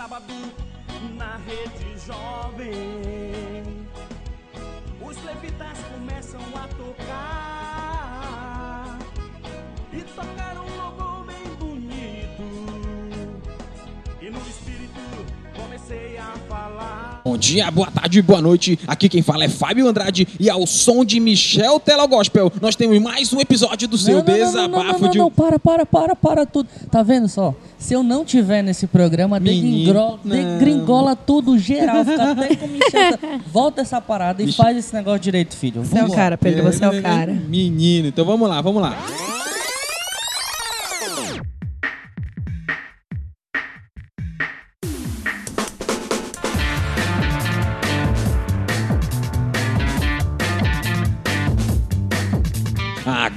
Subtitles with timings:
[0.00, 0.32] sábado
[1.18, 3.86] na rede jovem.
[4.98, 6.98] Os levitas começam a tocar
[9.92, 12.42] e tocaram um louvor bem bonito.
[14.22, 15.00] E no espírito
[15.54, 16.89] comecei a falar.
[17.30, 18.76] Bom dia, boa tarde, boa noite.
[18.88, 23.32] Aqui quem fala é Fábio Andrade e ao som de Michel Telogospel, nós temos mais
[23.32, 26.16] um episódio do seu Não, não, desabafo não, não, não, de não, para, para, para,
[26.16, 26.68] para tudo.
[26.90, 27.54] Tá vendo só?
[27.78, 32.04] Se eu não tiver nesse programa, Menino, degringola tudo geral.
[32.04, 33.18] Fica até com Michel.
[33.46, 35.84] Volta essa parada e Michel- faz esse negócio direito, filho.
[35.84, 37.32] Você é o cara, Pedro, você é o cara.
[37.32, 38.98] Menino, então vamos lá, vamos lá.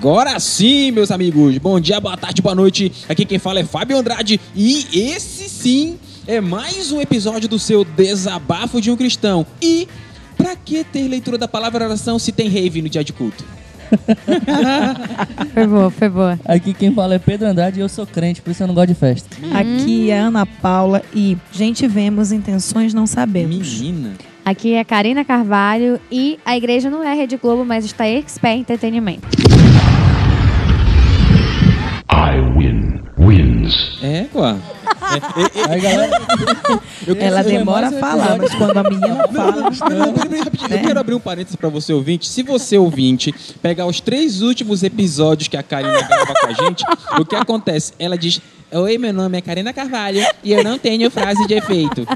[0.03, 1.57] Agora sim, meus amigos.
[1.59, 2.91] Bom dia, boa tarde, boa noite.
[3.07, 7.85] Aqui quem fala é Fábio Andrade e esse sim é mais um episódio do seu
[7.85, 9.45] Desabafo de um Cristão.
[9.61, 9.87] E
[10.35, 13.45] pra que ter leitura da palavra oração se tem rave no dia de culto?
[15.53, 16.39] Foi boa, foi boa.
[16.43, 18.89] Aqui quem fala é Pedro Andrade e eu sou crente, por isso eu não gosto
[18.89, 19.37] de festa.
[19.53, 23.79] Aqui é a Ana Paula e, gente, vemos, intenções não sabemos.
[23.79, 24.15] Menina.
[24.43, 28.59] Aqui é Karina Carvalho e a igreja não é Rede Globo, mas está expert em
[28.59, 29.25] entretenimento.
[32.13, 33.97] I win wins.
[34.01, 34.41] É, pô.
[34.43, 36.11] Aí, galera,
[37.05, 38.41] Eu Ela Esse foi demora a falar, episódio.
[38.41, 39.51] mas quando a menina Não, fala.
[39.51, 40.73] não, não, peraí, peraí, rapidinho.
[40.73, 42.27] Eu quero abrir um parênteses pra você ouvinte.
[42.27, 46.83] Se você ouvinte pegar os três últimos episódios que a Karina grava com a gente,
[47.19, 47.93] o que acontece?
[47.99, 48.41] Ela diz:
[48.71, 52.07] Oi, meu nome é Karina Carvalho e eu não tenho frase de efeito.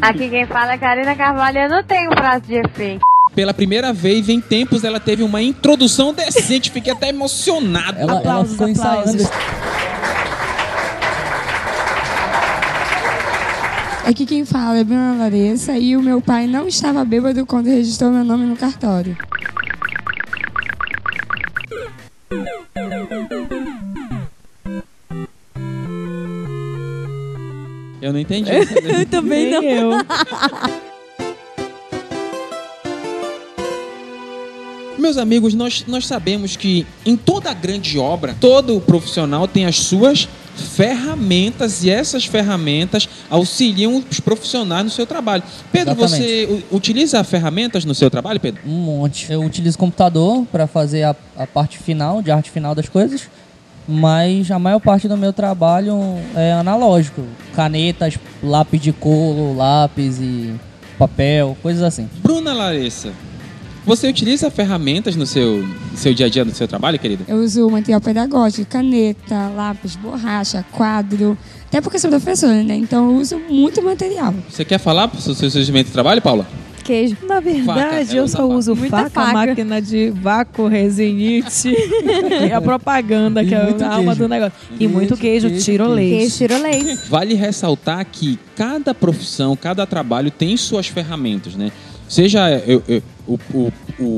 [0.00, 3.00] Aqui quem fala é Karina Carvalho, eu não tenho prazo de efeito.
[3.34, 6.70] Pela primeira vez em tempos, ela teve uma introdução decente.
[6.70, 7.98] Fiquei até emocionado.
[7.98, 9.28] ela, ela Aplausos, ficou ensaiando.
[14.08, 18.10] Aqui quem fala é Bruna Larissa e o meu pai não estava bêbado quando registrou
[18.10, 19.14] meu nome no cartório.
[28.00, 28.50] Eu não entendi.
[28.88, 29.62] Eu também não.
[29.62, 29.90] Eu.
[35.08, 40.28] Meus amigos, nós, nós sabemos que em toda grande obra, todo profissional tem as suas
[40.54, 45.42] ferramentas e essas ferramentas auxiliam os profissionais no seu trabalho.
[45.72, 48.60] Pedro, você u- utiliza ferramentas no seu trabalho, Pedro?
[48.66, 49.32] Um monte.
[49.32, 53.30] Eu utilizo computador para fazer a, a parte final, de arte final das coisas,
[53.88, 55.96] mas a maior parte do meu trabalho
[56.36, 57.22] é analógico.
[57.54, 60.52] Canetas, lápis de couro, lápis e
[60.98, 62.10] papel, coisas assim.
[62.22, 63.10] Bruna Larissa,
[63.88, 65.66] você utiliza ferramentas no seu,
[65.96, 67.24] seu dia a dia, no seu trabalho, querida?
[67.26, 71.36] Eu uso material pedagógico, caneta, lápis, borracha, quadro.
[71.66, 72.76] Até porque sou professora, né?
[72.76, 74.32] Então eu uso muito material.
[74.48, 76.46] Você quer falar sobre o seu surgimento de trabalho, Paula?
[76.84, 77.18] Queijo.
[77.26, 79.32] Na verdade, Faca, eu só uso Muita faca, faca.
[79.34, 81.68] máquina de vácuo, resinite
[82.48, 84.18] e a propaganda, que E é muito a alma queijo.
[84.20, 84.52] do negócio.
[84.80, 85.94] E muito queijo, queijo, tiro queijo.
[85.94, 86.16] leite.
[86.18, 86.98] Queijo tiro leite.
[87.10, 91.70] Vale ressaltar que cada profissão, cada trabalho tem suas ferramentas, né?
[92.08, 93.72] Seja eu- eu- o, o-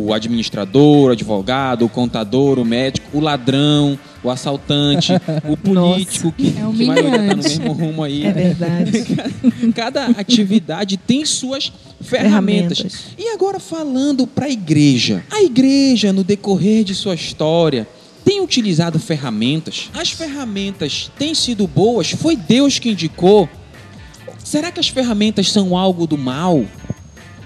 [0.06, 5.12] o administrador, o advogado, o contador, o médico, o ladrão, o assaltante,
[5.48, 7.48] o político, que, É que vai estar no humilhante.
[7.48, 8.22] mesmo rumo aí.
[8.24, 8.32] É né?
[8.32, 9.04] verdade.
[9.74, 12.78] Cada atividade tem suas ferramentas.
[12.78, 13.04] Ferramentas.
[13.18, 15.24] E agora falando para a igreja.
[15.30, 17.88] A igreja, no decorrer de sua história,
[18.24, 19.90] tem utilizado ferramentas?
[19.94, 22.10] As ferramentas têm sido boas?
[22.10, 23.48] Foi Deus que indicou?
[24.44, 26.64] Será que as ferramentas são algo do mal?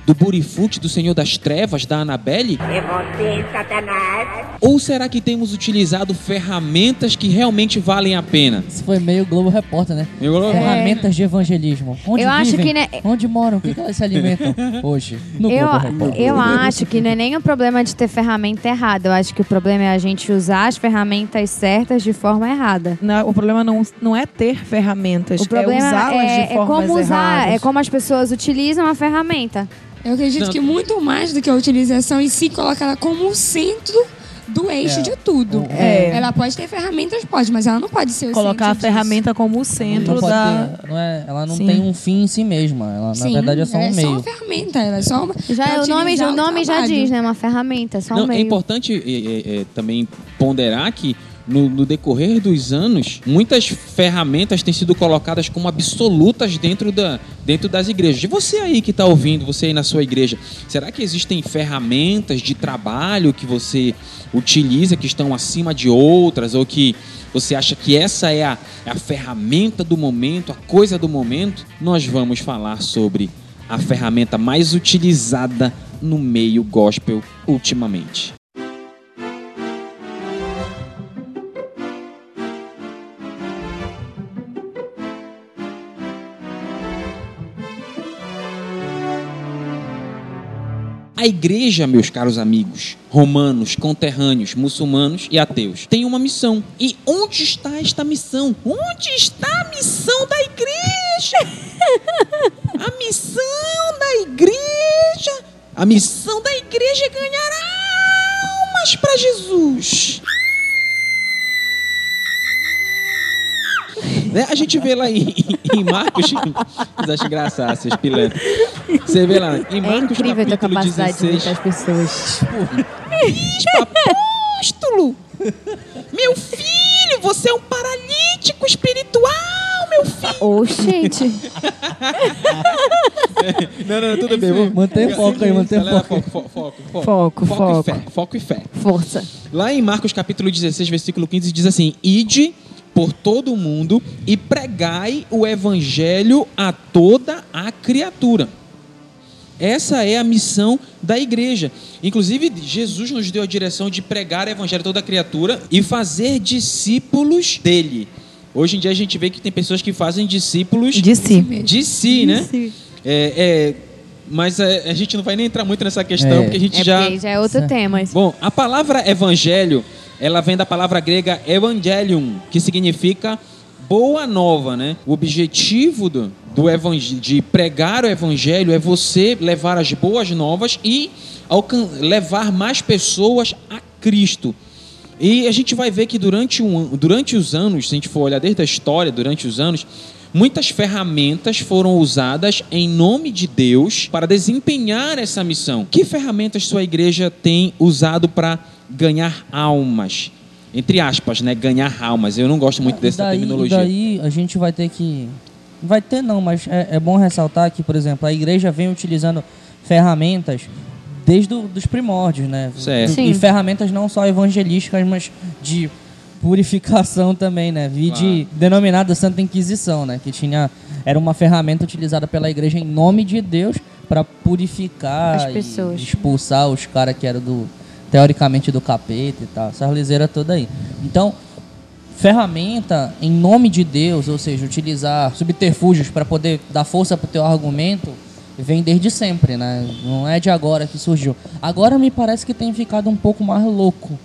[0.07, 2.59] Do burifute, do Senhor das Trevas, da Anabelle?
[2.61, 4.47] É você, Satanás.
[4.61, 8.63] Ou será que temos utilizado ferramentas que realmente valem a pena?
[8.69, 10.07] Isso foi meio Globo Repórter, né?
[10.21, 11.97] Eu- Ferramentas de evangelismo.
[12.07, 12.67] Onde Eu acho vivem?
[12.67, 13.57] que, né- Onde moram?
[13.59, 14.55] O que, que elas se alimentam
[14.85, 15.19] hoje?
[15.41, 16.21] No Eu, Globo Repórter.
[16.23, 19.09] eu acho que não é nem o problema de ter ferramenta errada.
[19.09, 22.99] Eu acho que o problema é a gente usar as ferramentas certas de forma errada.
[23.01, 26.55] Não, o problema não, não é ter ferramentas, O problema é usá-las é, de é
[26.57, 27.55] formas como usar, erradas.
[27.55, 29.67] é como as pessoas utilizam a ferramenta.
[30.05, 30.53] Eu acredito Não.
[30.53, 34.05] que muito mais do que a utilização em si, coloca ela como o centro
[34.47, 35.03] do eixo É.
[35.03, 35.65] de tudo.
[35.71, 36.11] É.
[36.15, 38.93] Ela pode ter ferramentas, pode, mas ela não pode ser o Colocar a centro disso.
[38.93, 40.67] ferramenta como o centro não da...
[40.83, 41.67] ter- não é- ela não Sim.
[41.67, 42.93] tem um fim em si mesma.
[42.93, 44.07] Ela, na Sim, verdade, é só ela um é meio.
[44.09, 45.35] só uma ferramenta, ela é só uma.
[45.49, 47.21] Já pra o nome, o nome já diz, né?
[47.23, 48.43] Uma ferramenta, só um Não, é meio.
[48.45, 50.07] importante é, é, é, também
[50.39, 51.17] ponderar que
[51.47, 57.69] no, no decorrer dos anos, muitas ferramentas têm sido colocadas como absolutas dentro, da, dentro
[57.69, 58.23] das igrejas.
[58.23, 60.39] E você aí que está ouvindo, você aí na sua igreja,
[60.69, 63.95] será que existem ferramentas de trabalho que você
[64.33, 66.95] utiliza que estão acima de outras ou que
[67.33, 71.67] você acha que essa é a, é a ferramenta do momento, a coisa do momento?
[71.81, 73.29] Nós vamos falar sobre
[73.69, 78.35] a ferramenta mais utilizada no meio gospel ultimamente.
[91.25, 96.63] A igreja, meus caros amigos, romanos, conterrâneos, muçulmanos e ateus, tem uma missão.
[96.79, 98.55] E onde está esta missão?
[98.63, 101.39] Onde está a missão da igreja?
[102.79, 105.45] A missão da igreja,
[105.77, 107.51] a missão da igreja é ganhar
[108.43, 110.21] almas para Jesus.
[114.35, 114.47] Né?
[114.51, 115.33] A gente vê lá em,
[115.73, 118.43] em Marcos, vocês acham engraçado, seus pilantras.
[119.07, 121.31] Você vê lá em É Marcos incrível a capacidade de 16.
[121.31, 122.41] imitar as pessoas.
[123.11, 123.89] Bispo,
[124.59, 125.17] apóstolo!
[126.13, 129.31] Meu filho, você é um paralítico espiritual,
[129.91, 130.35] meu filho!
[130.41, 131.25] Ô, gente.
[133.87, 134.53] Não, não, tudo bem.
[134.53, 134.75] Vamos...
[134.75, 136.23] Mantém foco aí, mantém foco.
[136.23, 137.05] foco, foco, foco.
[137.05, 137.81] Foco, Foco foco.
[137.81, 138.63] e fé, foco e fé.
[138.83, 139.25] Força.
[139.53, 142.55] Lá em Marcos capítulo 16, versículo 15, diz assim: Ide
[142.95, 148.49] por todo o mundo e pregai o evangelho a toda a criatura.
[149.59, 151.71] Essa é a missão da igreja.
[152.03, 155.83] Inclusive, Jesus nos deu a direção de pregar o evangelho a toda a criatura e
[155.83, 158.09] fazer discípulos dele.
[158.53, 161.41] Hoje em dia a gente vê que tem pessoas que fazem discípulos De si.
[161.41, 162.49] de si, né?
[163.05, 163.75] É, é,
[164.29, 166.43] mas é, a gente não vai nem entrar muito nessa questão, É.
[166.43, 167.03] porque a gente É já.
[167.03, 168.01] porque já é outro tema.
[168.13, 169.85] Bom, a palavra evangelho,
[170.21, 173.39] ela vem da palavra grega evangelium, que significa
[173.89, 174.97] boa nova, né?
[175.07, 176.65] O objetivo do, do
[177.21, 181.11] de pregar o evangelho é você levar as boas novas e
[182.01, 184.55] levar mais pessoas a Cristo.
[185.21, 188.21] E a gente vai ver que durante, um, durante os anos, se a gente for
[188.23, 189.87] olhar desde a história, durante os anos,
[190.33, 195.87] muitas ferramentas foram usadas em nome de Deus para desempenhar essa missão.
[195.89, 198.59] Que ferramentas sua igreja tem usado para
[198.89, 200.31] ganhar almas?
[200.73, 201.55] Entre aspas, né?
[201.55, 202.37] Ganhar almas.
[202.37, 203.77] Eu não gosto muito E dessa daí, terminologia.
[203.85, 205.29] E daí a gente vai ter que.
[205.83, 209.45] Vai ter não, mas é, é bom ressaltar que, por exemplo, a igreja vem utilizando
[209.85, 210.63] ferramentas
[211.27, 212.73] desde o, dos primórdios, né?
[212.77, 213.11] Certo.
[213.11, 213.31] E, Sim.
[213.31, 215.31] e ferramentas não só evangelísticas, mas
[215.63, 215.91] de
[216.41, 217.89] purificação também, né?
[217.89, 220.21] Vi de denominada Santa Inquisição, né?
[220.23, 220.71] Que tinha
[221.05, 223.77] era uma ferramenta utilizada pela igreja em nome de Deus
[224.09, 226.01] para purificar As e pessoas.
[226.01, 227.67] expulsar os caras que eram do
[228.15, 230.69] teoricamente do capeta e tal, essa liseira toda aí.
[231.03, 231.35] Então,
[232.17, 237.29] ferramenta em nome de Deus, ou seja, utilizar subterfúgios para poder dar força para o
[237.29, 238.13] teu argumento,
[238.57, 239.85] vem desde sempre, né?
[240.05, 241.35] Não é de agora que surgiu.
[241.61, 244.17] Agora me parece que tem ficado um pouco mais louco.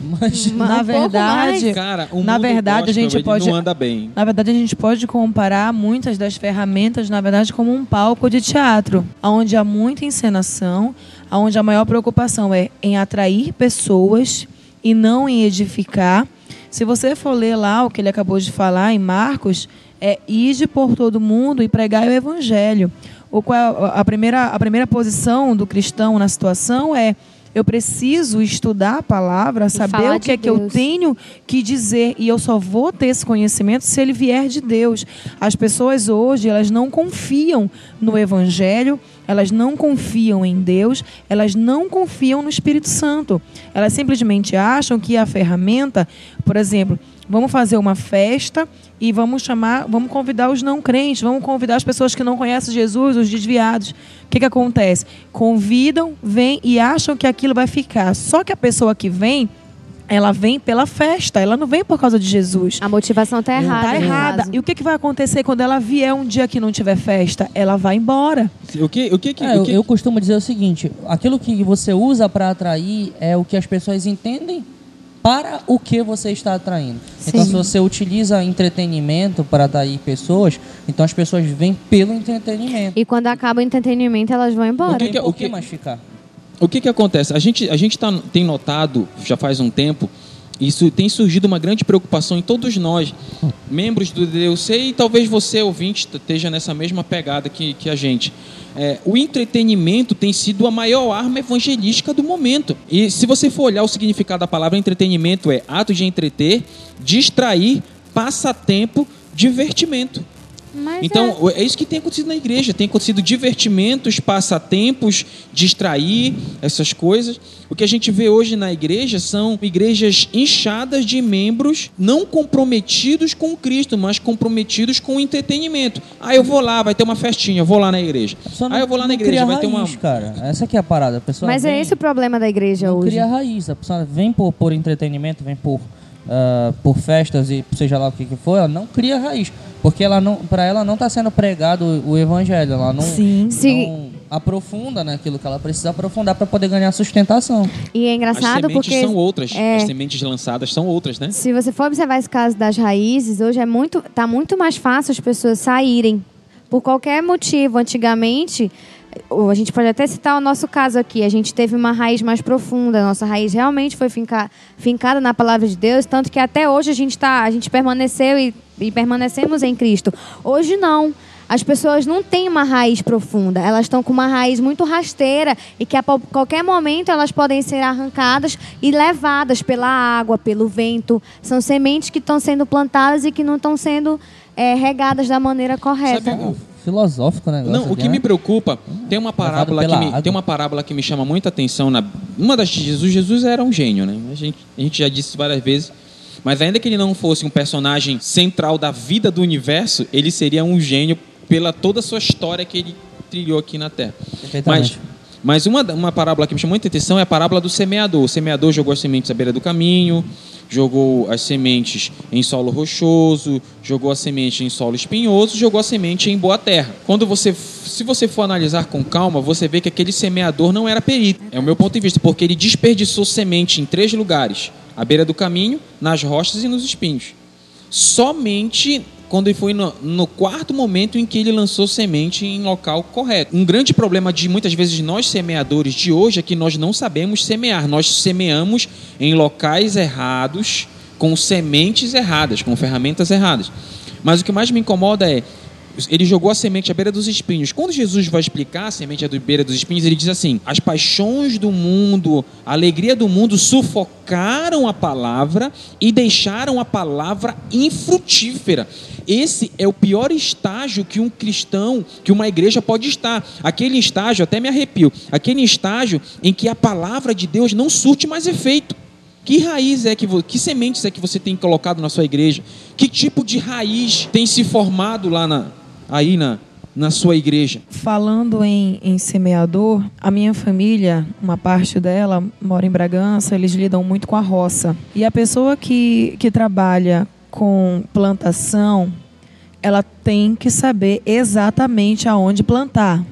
[0.00, 1.72] Mas Ma- Na um pouco verdade.
[1.72, 4.10] Cara, o Na mundo verdade, a gente pode- não anda bem.
[4.14, 8.40] Na verdade, a gente pode comparar muitas das ferramentas, na verdade, como um palco de
[8.40, 10.94] teatro, onde há muita encenação,
[11.30, 14.46] onde a maior preocupação é em atrair pessoas
[14.82, 16.26] e não em edificar.
[16.70, 19.68] Se você for ler lá o que ele acabou de falar em Marcos,
[20.00, 22.92] é ide por todo mundo e pregar o evangelho.
[23.30, 27.14] O qual a primeira a primeira posição do cristão na situação é
[27.58, 30.72] eu preciso estudar a palavra, saber o que de é que eu Deus.
[30.72, 31.16] tenho
[31.46, 35.04] que dizer e eu só vou ter esse conhecimento se ele vier de Deus.
[35.40, 41.88] As pessoas hoje, elas não confiam no evangelho, elas não confiam em Deus, elas não
[41.88, 43.42] confiam no Espírito Santo.
[43.74, 46.06] Elas simplesmente acham que a ferramenta,
[46.44, 48.68] por exemplo, vamos fazer uma festa
[49.00, 52.72] e vamos chamar, vamos convidar os não crentes, vamos convidar as pessoas que não conhecem
[52.74, 53.90] Jesus, os desviados.
[53.90, 53.94] O
[54.30, 55.04] que, que acontece?
[55.32, 58.14] Convidam, vêm e acham que aquilo vai ficar.
[58.14, 59.48] Só que a pessoa que vem,
[60.08, 62.78] ela vem pela festa, ela não vem por causa de Jesus.
[62.80, 63.86] A motivação tá errada.
[63.86, 64.44] Tá no errada.
[64.52, 67.48] E o que, que vai acontecer quando ela vier um dia que não tiver festa?
[67.54, 68.50] Ela vai embora.
[68.80, 71.38] O que, o que, que, É, o eu, que- eu costumo dizer o seguinte: aquilo
[71.38, 74.64] que você usa para atrair é o que as pessoas entendem
[75.22, 77.00] para o que você está atraindo.
[77.26, 80.58] Então, se você utiliza entretenimento para atrair pessoas,
[80.88, 82.98] então as pessoas vêm pelo entretenimento.
[82.98, 84.94] E quando acaba o entretenimento, elas vão embora.
[84.94, 85.98] O que que- por o que que- mais ficar?
[86.60, 87.32] O que que acontece?
[87.34, 90.08] A gente, a gente tá, tem notado, já faz um tempo,
[90.60, 93.14] isso tem surgido uma grande preocupação em todos nós,
[93.70, 98.32] membros do DDUC, e talvez você, ouvinte, esteja nessa mesma pegada que, que a gente.
[98.74, 102.76] É, o entretenimento tem sido a maior arma evangelística do momento.
[102.90, 106.64] E se você for olhar o significado da palavra entretenimento, é ato de entreter,
[107.00, 110.24] distrair, passatempo, divertimento.
[110.74, 111.62] Mas Então, é.
[111.62, 112.72] isso que tem acontecido na igreja.
[112.74, 117.40] Tem acontecido divertimentos, passatempos, distrair, essas coisas.
[117.70, 123.34] O que a gente vê hoje na igreja são igrejas inchadas de membros não comprometidos
[123.34, 126.00] com Cristo, mas comprometidos com o entretenimento.
[126.20, 128.36] Ah, eu vou lá, vai ter uma festinha, eu vou lá na igreja.
[128.50, 129.80] Só Ah, eu vou lá na não igreja, vai ter uma.
[129.80, 130.34] raiz, cara.
[130.42, 131.18] Essa que é a parada.
[131.18, 133.10] A pessoa Mas vem, é esse o problema da igreja não hoje.
[133.10, 133.68] cria raiz.
[133.68, 135.80] A pessoa vem por, por entretenimento, vem por,
[136.28, 139.52] ah, por festas e seja lá o que, que for, ela não cria raiz.
[139.80, 142.72] Porque ela não, para ela não está sendo pregado o, o evangelho.
[142.72, 143.46] Ela não, Sim.
[143.50, 143.86] Sim.
[143.86, 147.68] não aprofunda naquilo que ela precisa aprofundar para poder ganhar sustentação.
[147.94, 149.54] E é As engraçado sementes porque são outras.
[149.54, 149.76] é.
[149.76, 151.30] As sementes lançadas são outras, né?
[151.30, 155.12] se você for observar esse caso das raízes, hoje é muito, tá muito mais fácil
[155.12, 156.22] as pessoas saírem
[156.68, 157.78] por qualquer motivo.
[157.78, 158.70] Antigamente,
[159.50, 161.22] a gente pode até citar o nosso caso aqui.
[161.22, 163.00] A gente teve uma raiz mais profunda.
[163.00, 166.90] A nossa raiz realmente foi finca, fincada na palavra de Deus, tanto que até hoje
[166.90, 170.12] a gente tá, a gente permaneceu e, e permanecemos em Cristo.
[170.44, 171.14] Hoje não.
[171.48, 175.86] As pessoas não têm uma raiz profunda, elas estão com uma raiz muito rasteira e
[175.86, 181.22] que a qualquer momento elas podem ser arrancadas e levadas pela água, pelo vento.
[181.40, 184.20] São sementes que estão sendo plantadas e que não estão sendo
[184.54, 186.32] eh, regadas da maneira correta.
[186.32, 187.62] Sabe, Filosófico, né?
[187.66, 190.22] Não, o que me preocupa, tem uma parábola que me, água.
[190.22, 192.04] tem uma parábola que me chama muita atenção na
[192.38, 194.18] uma das de Jesus, Jesus era um gênio, né?
[194.30, 195.92] A gente, a gente já disse várias vezes,
[196.44, 200.64] mas ainda que ele não fosse um personagem central da vida do universo, ele seria
[200.64, 201.18] um gênio
[201.48, 202.94] pela toda a sua história que ele
[203.30, 204.14] trilhou aqui na Terra.
[204.64, 204.98] Mas.
[205.42, 208.22] Mas uma, uma parábola que me chamou muita atenção é a parábola do semeador.
[208.22, 210.24] O semeador jogou as sementes à beira do caminho,
[210.68, 216.30] jogou as sementes em solo rochoso, jogou a semente em solo espinhoso, jogou a semente
[216.30, 216.94] em boa terra.
[217.06, 221.00] Quando você, se você for analisar com calma, você vê que aquele semeador não era
[221.00, 221.40] perito.
[221.50, 225.24] É o meu ponto de vista, porque ele desperdiçou semente em três lugares: à beira
[225.24, 227.34] do caminho, nas rochas e nos espinhos.
[227.90, 233.56] Somente quando foi no, no quarto momento em que ele lançou semente em local correto.
[233.56, 237.44] Um grande problema de muitas vezes nós semeadores de hoje é que nós não sabemos
[237.44, 237.86] semear.
[237.86, 238.88] Nós semeamos
[239.20, 243.70] em locais errados, com sementes erradas, com ferramentas erradas.
[244.22, 245.42] Mas o que mais me incomoda é
[246.06, 247.72] ele jogou a semente à beira dos espinhos.
[247.72, 251.58] Quando Jesus vai explicar a semente à beira dos espinhos, ele diz assim: as paixões
[251.58, 258.86] do mundo, a alegria do mundo sufocaram a palavra e deixaram a palavra infrutífera.
[259.26, 263.46] Esse é o pior estágio que um cristão, que uma igreja pode estar.
[263.62, 268.26] Aquele estágio, até me arrepio, aquele estágio em que a palavra de Deus não surte
[268.26, 268.96] mais efeito.
[269.44, 272.62] Que raiz é que que sementes é que você tem colocado na sua igreja?
[272.96, 275.77] Que tipo de raiz tem se formado lá na
[276.08, 276.58] aí na
[276.98, 277.80] na sua igreja?
[277.88, 284.02] Falando em, em semeador, a minha família, uma parte dela mora em Bragança, eles lidam
[284.02, 284.96] muito com a roça.
[285.14, 289.12] E a pessoa que, que trabalha com plantação,
[289.80, 293.24] ela tem que saber exatamente aonde plantar.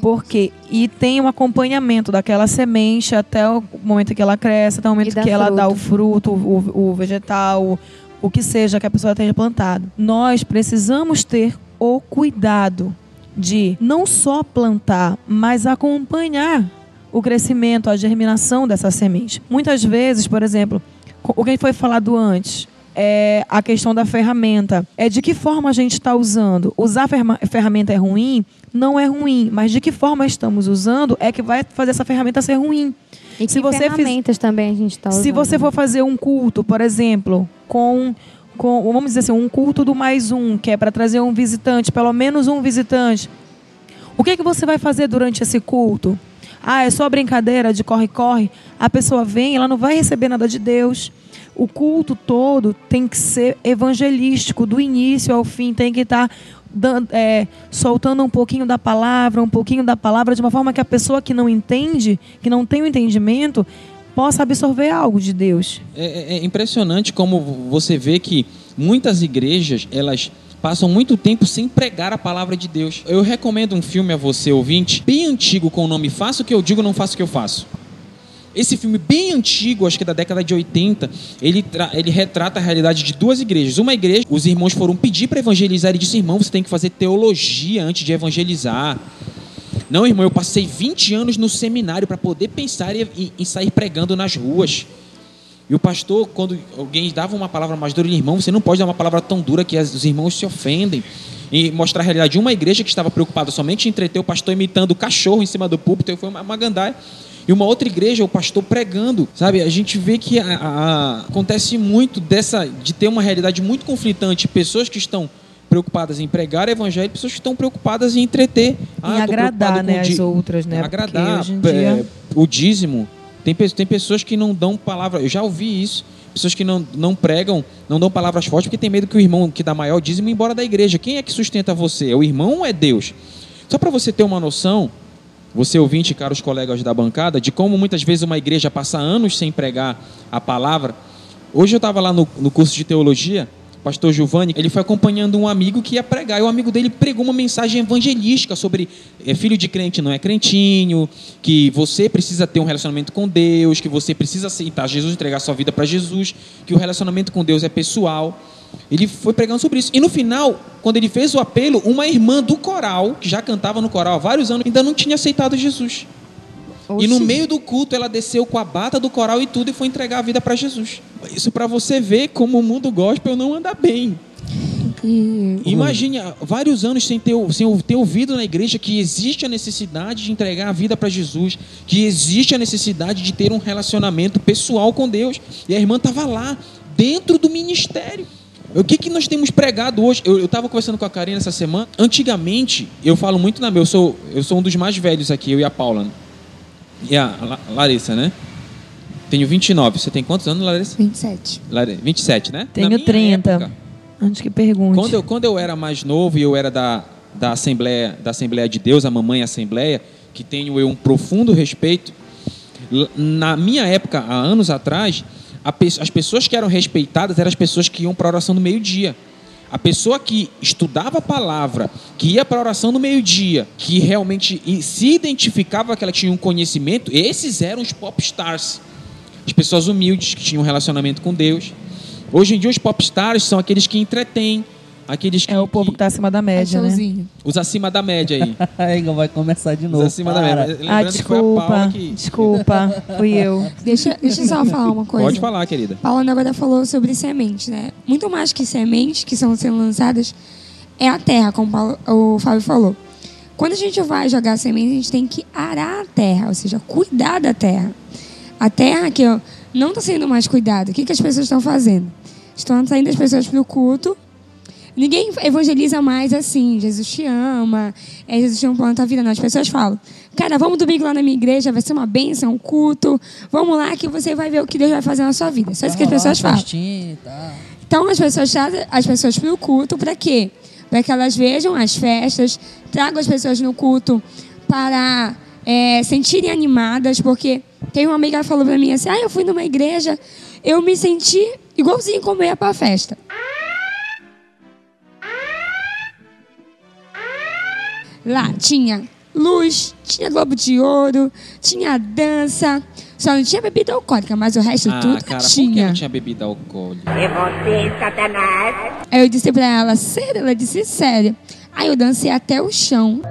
[0.00, 4.92] Porque e tem um acompanhamento daquela semente até o momento que ela cresce, até o
[4.92, 6.30] momento que ela dá o fruto.
[6.30, 7.78] fruto, o, o vegetal, o,
[8.22, 9.92] o que seja que a pessoa tenha plantado.
[9.98, 12.94] Nós precisamos ter o cuidado
[13.36, 16.64] de não só plantar, mas acompanhar
[17.12, 19.42] o crescimento, a germinação dessa semente.
[19.50, 20.80] Muitas vezes, por exemplo,
[21.24, 24.86] o que foi falado antes, é a questão da ferramenta.
[24.96, 26.74] É de que forma a gente está usando.
[26.76, 27.08] Usar
[27.48, 28.44] ferramenta é ruim?
[28.74, 32.42] Não é ruim, mas de que forma estamos usando é que vai fazer essa ferramenta
[32.42, 32.94] ser ruim.
[33.38, 35.22] E Se que você fiz- ferramentas também a gente está usando.
[35.22, 38.14] Se você for fazer um culto, por exemplo, com,
[38.60, 41.90] com vamos dizer assim, um culto do mais um, que é para trazer um visitante,
[41.90, 43.30] pelo menos um visitante,
[44.18, 46.18] o que, que você vai fazer durante esse culto?
[46.62, 48.50] Ah, é só brincadeira de corre-corre.
[48.78, 51.10] A pessoa vem, ela não vai receber nada de Deus.
[51.56, 56.30] O culto todo tem que ser evangelístico, do início ao fim, tem que estar
[56.70, 60.82] dan- é, soltando um pouquinho da palavra, um pouquinho da palavra, de uma forma que
[60.82, 63.66] a pessoa que não entende, que não tem o entendimento,
[64.14, 65.80] possa absorver algo de Deus.
[65.96, 67.40] É, é- é impressionante como
[67.70, 68.44] você vê que
[68.76, 73.02] muitas igrejas elas passam muito tempo sem pregar a palavra de Deus.
[73.06, 76.52] Eu recomendo um filme a você, ouvinte, bem antigo, com o nome Faça o que
[76.52, 77.66] eu digo, não faça o que eu faço.
[78.54, 81.08] Esse filme bem antigo, acho que é da década de 80,
[81.40, 81.64] ele,
[81.94, 83.78] ele retrata a realidade de duas igrejas.
[83.78, 86.90] Uma igreja, os irmãos foram pedir para evangelizar e disse: irmão, você tem que fazer
[86.90, 88.98] teologia antes de evangelizar.
[89.90, 93.70] Não, irmão, eu passei 20 anos no seminário para poder pensar e, e- e sair
[93.70, 94.86] pregando nas ruas.
[95.68, 98.78] E o pastor, quando alguém dava uma palavra mais dura, ele, irmão, você não pode
[98.78, 101.02] dar uma palavra tão dura que os irmãos se ofendem.
[101.52, 104.52] E mostrar a realidade de uma igreja que estava preocupada somente em entreter o pastor
[104.54, 106.94] imitando o cachorro em cima do púlpito, foi uma, uma gandaia.
[107.48, 109.60] E uma outra igreja, o pastor pregando, sabe?
[109.60, 114.46] A gente vê que a- a- acontece muito dessa, de ter uma realidade muito conflitante,
[114.46, 115.28] pessoas que estão
[115.70, 118.76] preocupadas em pregar o evangelho, pessoas que estão preocupadas em entreter.
[119.00, 120.82] Ah, em agradar né, as outras, né?
[120.82, 122.06] agradar em é, dia...
[122.34, 123.08] o dízimo.
[123.44, 125.20] Tem, tem pessoas que não dão palavra.
[125.20, 126.04] Eu já ouvi isso.
[126.34, 129.50] Pessoas que não, não pregam, não dão palavras fortes porque tem medo que o irmão
[129.50, 130.98] que dá maior dízimo ir embora da igreja.
[130.98, 132.10] Quem é que sustenta você?
[132.10, 133.14] É o irmão ou é Deus?
[133.68, 134.90] Só para você ter uma noção,
[135.54, 139.50] você ouvinte, caros colegas da bancada, de como muitas vezes uma igreja passa anos sem
[139.50, 140.00] pregar
[140.30, 140.94] a palavra.
[141.52, 143.48] Hoje eu estava lá no, no curso de teologia,
[143.82, 147.24] pastor Giovanni, ele foi acompanhando um amigo que ia pregar, e o amigo dele pregou
[147.24, 148.88] uma mensagem evangelística sobre
[149.24, 151.08] é, filho de crente não é crentinho,
[151.42, 155.54] que você precisa ter um relacionamento com Deus, que você precisa aceitar Jesus, entregar sua
[155.54, 156.34] vida para Jesus,
[156.66, 158.38] que o relacionamento com Deus é pessoal.
[158.90, 159.90] Ele foi pregando sobre isso.
[159.92, 163.80] E no final, quando ele fez o apelo, uma irmã do coral, que já cantava
[163.80, 166.06] no coral há vários anos, ainda não tinha aceitado Jesus.
[166.98, 169.72] E no meio do culto ela desceu com a bata do coral e tudo e
[169.72, 171.00] foi entregar a vida para Jesus.
[171.34, 174.18] Isso para você ver como o mundo gospel não anda bem.
[175.02, 180.24] E Imagine vários anos sem ter, sem ter ouvido na igreja que existe a necessidade
[180.24, 184.92] de entregar a vida para Jesus, que existe a necessidade de ter um relacionamento pessoal
[184.92, 185.40] com Deus.
[185.68, 186.58] E a irmã estava lá,
[186.96, 188.26] dentro do ministério.
[188.74, 190.22] O que, que nós temos pregado hoje?
[190.24, 191.88] Eu estava conversando com a Karina essa semana.
[191.98, 195.50] Antigamente, eu falo muito na meu, eu sou, eu sou um dos mais velhos aqui,
[195.50, 196.06] eu e a Paula.
[197.08, 198.32] E a La- Larissa, né?
[199.30, 199.98] Tenho 29.
[199.98, 200.96] Você tem quantos anos, Larissa?
[200.98, 201.60] 27.
[201.70, 202.66] Lare- 27, né?
[202.72, 203.50] Tenho minha 30.
[203.50, 203.70] época,
[204.20, 204.96] Antes que pergunte.
[204.98, 207.04] quando eu, quando eu era mais novo e eu era da,
[207.34, 210.00] da, Assembleia, da Assembleia de Deus, a Mamãe Assembleia,
[210.34, 212.12] que tenho eu um profundo respeito,
[213.16, 215.24] na minha época, há anos atrás,
[215.64, 218.54] a pe- as pessoas que eram respeitadas eram as pessoas que iam para a oração
[218.54, 219.14] no meio-dia.
[219.72, 224.60] A pessoa que estudava a palavra, que ia para a oração no meio-dia, que realmente
[224.82, 228.80] se identificava que ela tinha um conhecimento, esses eram os pop stars.
[229.46, 231.72] As pessoas humildes que tinham um relacionamento com Deus.
[232.32, 234.64] Hoje em dia, os pop stars são aqueles que entretêm,
[235.08, 235.52] aqueles que.
[235.52, 236.88] É o povo que está acima da É média, né?
[236.88, 237.28] showzinho.
[237.44, 238.56] Os acima da média aí.
[238.78, 240.04] Aí vai começar de Os novo.
[240.06, 240.66] acima da Para.
[240.66, 240.78] média.
[240.88, 241.88] Ah, Lembrando que foi a Paula desculpa.
[241.92, 242.10] que.
[242.12, 243.72] Desculpa, fui eu.
[243.84, 245.26] Deixa, deixa eu só falar uma coisa.
[245.26, 245.96] Pode falar, querida.
[246.02, 247.90] Paula agora falou sobre sementes, né?
[248.06, 250.34] Muito mais que sementes que são sendo lançadas
[250.98, 252.96] é a terra, como o Paulo- o Fábio falou.
[253.56, 256.80] Quando a gente vai jogar semente, a gente tem que arar a terra, ou seja,
[256.86, 257.90] cuidar da terra.
[258.58, 259.22] A terra que
[259.74, 260.90] não está sendo mais cuidada.
[260.90, 262.10] O que, que as pessoas estão fazendo?
[262.56, 264.16] Estão saindo as pessoas para o culto.
[265.00, 267.94] Ninguém evangeliza mais assim, Jesus te ama,
[268.28, 269.22] é, Jesus te ama plano da vida.
[269.22, 269.98] Não, as pessoas falam,
[270.36, 273.18] cara, vamos domingo lá na minha igreja, vai ser uma bênção, um culto.
[273.50, 275.72] Vamos lá que você vai ver o que Deus vai fazer na sua vida.
[275.72, 276.58] Só isso que as pessoas falam.
[277.86, 280.50] Então as pessoas trazem as pessoas para o culto para quê?
[280.90, 282.60] Para que elas vejam as festas,
[282.92, 284.22] tragam as pessoas no culto
[284.68, 285.34] para
[285.64, 289.44] é, sentirem animadas, porque tem uma amiga que falou para mim assim: ah, eu fui
[289.44, 290.18] numa igreja,
[290.62, 291.42] eu me senti
[291.74, 293.16] igualzinho como eu ia para a festa.
[298.24, 299.02] Lá tinha
[299.34, 302.82] luz, tinha globo de ouro, tinha dança,
[303.16, 305.86] só não tinha bebida alcoólica, mas o resto Ah, tudo cara, por que tinha.
[305.86, 307.10] não tinha bebida alcoólica?
[307.10, 308.76] É você, Satanás.
[309.10, 310.38] Aí eu disse pra ela, sério?
[310.40, 311.34] Ela disse, sério.
[311.74, 313.22] Aí eu dancei até o chão.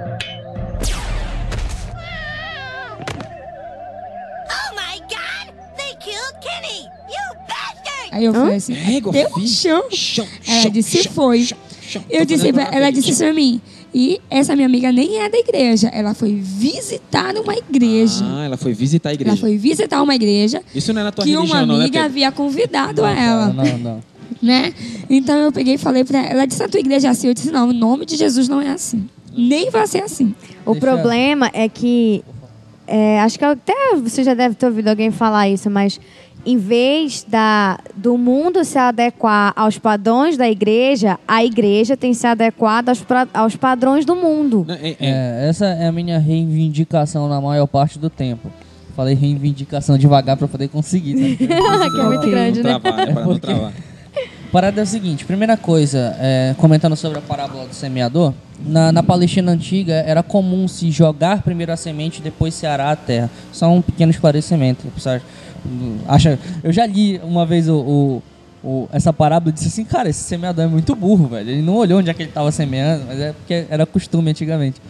[4.48, 5.54] Oh my god!
[5.76, 6.84] They killed Kenny!
[7.08, 8.10] You bastard!
[8.12, 8.74] Aí eu falei assim,
[9.08, 9.84] até o chão.
[9.90, 11.44] Chão, Ela disse, chão, foi.
[11.44, 12.04] chão, chão.
[12.10, 13.60] Eu disse ela disse isso pra mim.
[13.92, 15.88] E essa minha amiga nem é da igreja.
[15.88, 18.24] Ela foi visitar uma igreja.
[18.24, 19.30] Ah, ela foi visitar a igreja.
[19.32, 21.84] ela foi visitar uma igreja Isso não é na tua que uma religião, não, né,
[21.84, 23.52] amiga havia convidado Não, ela.
[23.54, 24.00] cara, Não, não.
[24.40, 24.72] né?
[25.08, 27.26] Então eu peguei e falei pra ela, ela disse, a tua igreja é assim?
[27.28, 29.08] Eu disse, não, o nome de Jesus não é assim.
[29.36, 30.34] Nem vai ser assim.
[30.64, 32.22] O Deixa- problema é que.
[32.86, 36.00] é, acho que até você já deve ter ouvido alguém falar isso, mas
[36.46, 42.26] em vez da, do mundo se adequar aos padrões da igreja, a igreja tem se
[42.26, 44.64] adequado aos, pra- aos padrões do mundo.
[44.68, 48.50] É- é- É, essa é a minha reivindicação na maior parte do tempo.
[48.96, 51.14] Falei reivindicação devagar pra poder conseguir.
[51.36, 51.46] Tá?
[51.90, 52.80] que é muito grande, né?
[53.08, 53.72] é não Porque- travar.
[54.50, 58.34] Parada é o seguinte, primeira coisa, é, comentando sobre a parábola do semeador,
[58.66, 62.90] na, na Palestina antiga era comum se jogar primeiro a semente e depois se arar
[62.90, 63.30] a terra.
[63.52, 64.88] Só um pequeno esclarecimento.
[64.88, 65.20] pessoal,
[66.08, 68.22] Acha, eu já li uma vez o, o,
[68.64, 71.50] o- essa parábola, eu disse assim, cara, esse semeador é muito burro, velho.
[71.50, 74.80] Ele não olhou onde é que ele tava semeando, mas é porque era costume antigamente.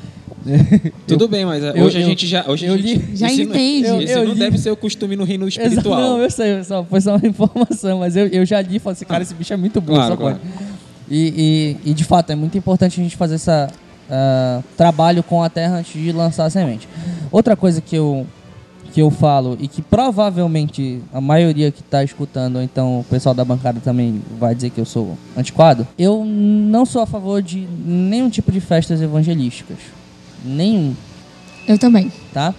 [1.07, 2.45] Tudo bem, mas é, eu- hoje a eu- gente já.
[2.49, 3.89] Hoje eu a gente, li- Já esse entende.
[3.89, 6.01] Não, Eu- eu não li- deve ser o costume no reino Exato, espiritual.
[6.01, 8.95] Não, eu sei, só, foi só uma informação, mas eu, eu já li e falei
[8.95, 10.39] assim, cara, esse bicho é muito burro, Claro, só claro.
[11.11, 13.51] E, e, e, de fato, é muito importante a gente fazer esse
[14.77, 16.89] trabalho com a terra antes de lançar a semente.
[17.31, 18.27] Outra coisa que eu,
[18.93, 23.35] que eu falo e que provavelmente a maioria que está escutando, ou então o pessoal
[23.35, 27.67] da bancada também vai dizer que eu sou antiquado, eu não sou a favor de
[27.85, 29.79] nenhum tipo de festas evangelísticas.
[30.45, 30.95] Nenhum
[31.69, 32.11] Eu também.
[32.33, 32.55] tá?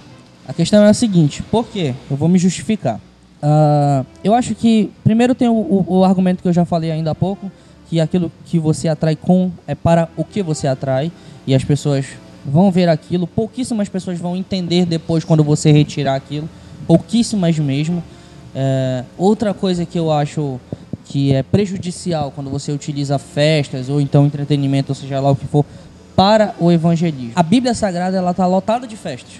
[0.47, 1.93] A questão é a seguinte, por quê?
[2.09, 2.99] Eu vou me justificar.
[3.41, 7.11] Ah, eu acho que, primeiro tem o, o- o argumento que eu já falei ainda
[7.11, 7.51] há pouco,
[7.89, 11.11] que aquilo que você atrai com é para o que você atrai,
[11.45, 12.05] e as pessoas
[12.45, 16.49] vão ver aquilo, pouquíssimas pessoas vão entender depois quando você retirar aquilo,
[16.87, 18.03] pouquíssimas mesmo.
[18.53, 20.59] É, outra coisa que eu acho
[21.05, 25.45] que é prejudicial quando você utiliza festas ou então entretenimento, ou seja lá o que
[25.45, 25.65] for,
[26.15, 27.31] para o evangelismo.
[27.35, 29.31] A Bíblia Sagrada ela está lotada de festas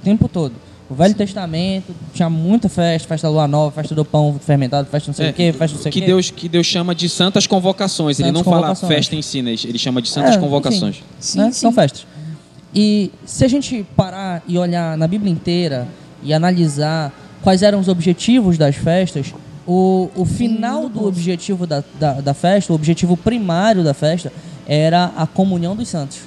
[0.00, 0.52] o tempo todo.
[0.88, 5.08] O Velho Testamento tinha muita festa, festa da lua nova, festa do pão fermentado, festa
[5.10, 6.06] não sei É, o quê, festa não sei o que quê.
[6.06, 8.20] Deus que Deus chama de santas convocações.
[8.20, 8.92] ele Santas não fala convocações.
[8.94, 9.50] festa em si, né?
[9.64, 11.02] ele chama de santas É, convocações.
[11.18, 11.44] Sim, né?
[11.46, 11.52] sim.
[11.52, 12.06] São festas.
[12.78, 15.88] E se a gente parar e olhar na Bíblia inteira
[16.22, 17.10] e analisar
[17.42, 19.32] quais eram os objetivos das festas,
[19.66, 24.30] o, o final do objetivo da, da, da festa, o objetivo primário da festa,
[24.66, 26.18] era a comunhão dos santos.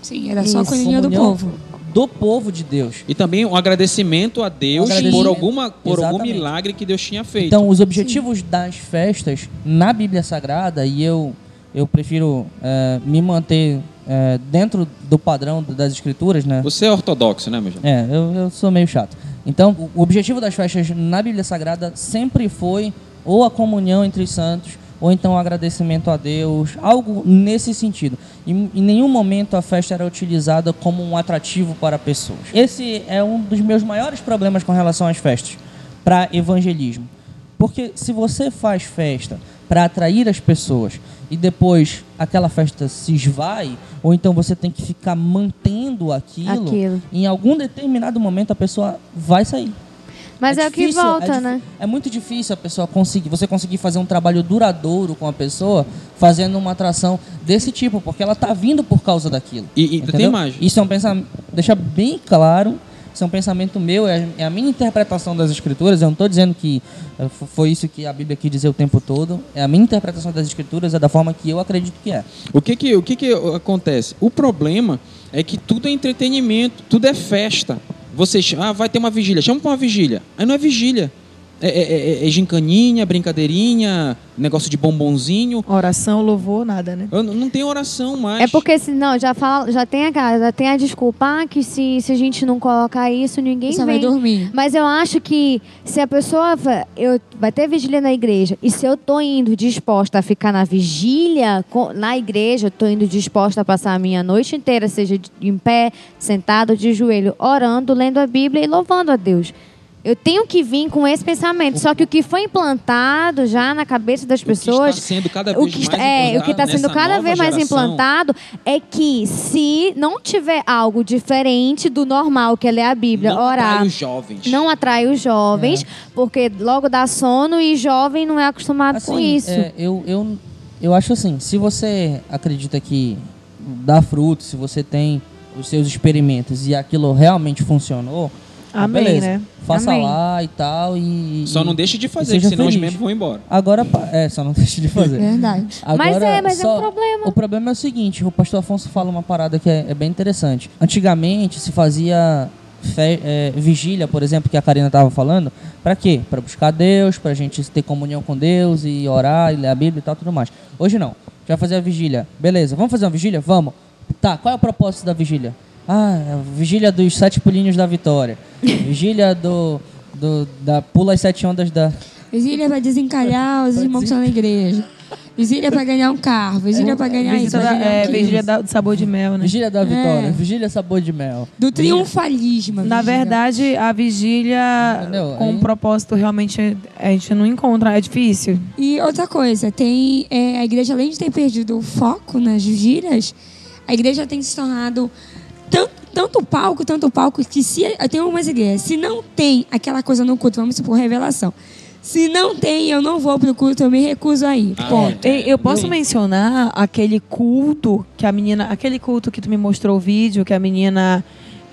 [0.00, 1.52] Sim, era só a comunhão do povo.
[1.92, 3.04] Do povo de Deus.
[3.06, 5.22] E também um agradecimento a Deus Um agradecimento.
[5.22, 7.48] por, alguma, por algum milagre que Deus tinha feito.
[7.48, 11.34] Então, os objetivos das festas na Bíblia Sagrada, e eu,
[11.78, 16.60] eu prefiro eh, me manter eh, dentro do padrão das escrituras, né?
[16.62, 17.90] Você é ortodoxo, né, meu jovem?
[17.90, 19.16] É, eu, eu sou meio chato.
[19.46, 22.92] Então, o- o objetivo das festas na Bíblia Sagrada sempre foi
[23.24, 28.18] ou a comunhão entre os santos, ou então o agradecimento a Deus, algo nesse sentido.
[28.46, 32.40] Em, em nenhum momento a festa era utilizada como um atrativo para pessoas.
[32.52, 35.56] Esse é um dos meus maiores problemas com relação às festas,
[36.02, 37.08] para evangelismo.
[37.56, 39.38] Porque se você faz festa
[39.68, 40.98] para atrair as pessoas
[41.30, 47.02] e depois aquela festa se esvai, ou então você tem que ficar mantendo aquilo, Aquilo.
[47.12, 49.72] em algum determinado momento a pessoa vai sair.
[50.40, 51.60] Mas é, o que difícil, volta, é né?
[51.80, 55.84] É muito difícil a pessoa conseguir, você conseguir fazer um trabalho duradouro com a pessoa
[56.16, 59.66] fazendo uma atração desse tipo, porque ela tá vindo por causa daquilo.
[59.74, 60.12] E- e entendeu?
[60.20, 60.54] tem mais.
[60.60, 62.78] Isso é um pensamento, deixa bem claro,
[63.12, 66.28] isso é um pensamento meu, é, é a minha interpretação das escrituras, eu não estou
[66.28, 66.82] dizendo que
[67.18, 70.30] eh, foi isso que a Bíblia quis dizer o tempo todo, é a minha interpretação
[70.30, 72.24] das escrituras, é da forma que eu acredito que é.
[72.52, 74.14] O que que, o que que acontece?
[74.20, 75.00] O problema
[75.32, 77.78] é que tudo é entretenimento, tudo é festa.
[78.14, 80.22] Você ah, vai ter uma vigília, chama para uma vigília.
[80.36, 81.12] Aí não é vigília.
[81.60, 85.64] É, é, é, é gincaninha, brincadeirinha, negócio de bombonzinho.
[85.66, 87.08] Oração, louvor, nada, né?
[87.10, 88.42] Eu, não- tem oração mais.
[88.42, 92.00] É porque senão já fala, já tem a, já tem a desculpa ah, que se,
[92.00, 93.98] se a gente não colocar isso, ninguém Você vem.
[93.98, 94.50] vai dormir.
[94.52, 96.56] Mas eu acho que se a pessoa
[96.96, 100.64] eu, vai ter vigília na igreja e se eu tô indo disposta a ficar na
[100.64, 105.30] vigília na igreja, eu tô indo disposta a passar a minha noite inteira, seja de-
[105.40, 109.52] em pé, sentado, de joelho, orando, lendo a Bíblia e louvando a Deus.
[110.08, 111.78] Eu tenho que vir com esse pensamento.
[111.78, 115.28] Só que o que foi implantado já na cabeça das O que pessoas está sendo
[115.28, 117.78] cada o vez que, está, mais é, o que está sendo cada vez mais geração.
[117.84, 123.34] implantado é que se não tiver algo diferente do normal, que é ler a Bíblia,
[123.34, 124.46] não orar, atrai os jovens.
[124.46, 129.36] não atrai os jovens, porque logo dá sono e jovem não é acostumado com Assim,
[129.36, 129.50] isso.
[129.50, 130.38] é, eu, eu,
[130.80, 133.18] eu acho assim, se você acredita que
[133.60, 135.20] dá fruto, se você tem
[135.54, 138.30] os seus experimentos e aquilo realmente funcionou,
[138.72, 139.26] Amém, beleza.
[139.26, 139.40] né?
[139.66, 140.04] Faça Amém.
[140.04, 142.76] lá e tal e Só não deixe de fazer, senão os feliz.
[142.80, 143.40] membros vão embora.
[143.50, 145.18] Agora, é, só não deixe de fazer.
[145.18, 145.66] Verdade.
[145.86, 147.28] Mas Agora, é, mas é um só- problema.
[147.28, 150.08] O problema é o seguinte, o pastor Afonso fala uma parada que é, é bem
[150.08, 150.70] interessante.
[150.80, 152.48] Antigamente se fazia
[152.82, 155.52] fe- é, vigília, por exemplo, que a Karina estava falando,
[155.82, 156.20] para quê?
[156.30, 159.74] Para buscar Deus, para a gente ter comunhão com Deus e orar e ler a
[159.74, 160.50] Bíblia e tal, tudo mais.
[160.78, 161.08] Hoje não.
[161.08, 162.26] A gente vai fazer a vigília.
[162.38, 163.40] Beleza, vamos fazer uma vigília?
[163.40, 163.74] Vamos.
[164.20, 165.54] Tá, qual é o propósito da vigília?
[165.88, 168.36] Ah, é vigília dos sete pulinhos da vitória.
[168.62, 169.80] Vigília do,
[170.14, 171.90] do da pula as sete ondas da
[172.30, 174.84] Vigília pra desencalhar os irmãos que estão na igreja.
[175.34, 176.58] Vigília pra ganhar um carro.
[176.60, 177.52] Vigília pra ganhar isso.
[177.56, 179.44] Da, ganhar é, vigília da- do sabor de mel, né?
[179.44, 181.48] vigília da vitória, vigília sabor de mel.
[181.58, 182.82] Do triunfalismo.
[182.82, 183.18] Na vigília.
[183.18, 185.36] verdade, a vigília Entendeu?
[185.38, 188.58] com Aí- um propósito realmente a gente não encontra, é difícil.
[188.76, 193.34] E outra coisa, tem é, a igreja, além de ter perdido o foco nas vigílias,
[193.86, 195.10] a igreja tem se tornado
[195.70, 200.24] tanto, tanto palco, tanto palco, que se tem umas igrejas, se não tem aquela coisa
[200.24, 201.52] no culto, vamos supor, revelação.
[202.00, 204.74] Se não tem, eu não vou pro culto, eu me recuso a ir.
[204.78, 205.26] Ah, Ponto.
[205.26, 205.40] é.
[205.40, 205.88] Eu posso Sim.
[205.90, 208.64] mencionar aquele culto que a menina.
[208.70, 211.22] Aquele culto que tu me mostrou o vídeo, que a menina.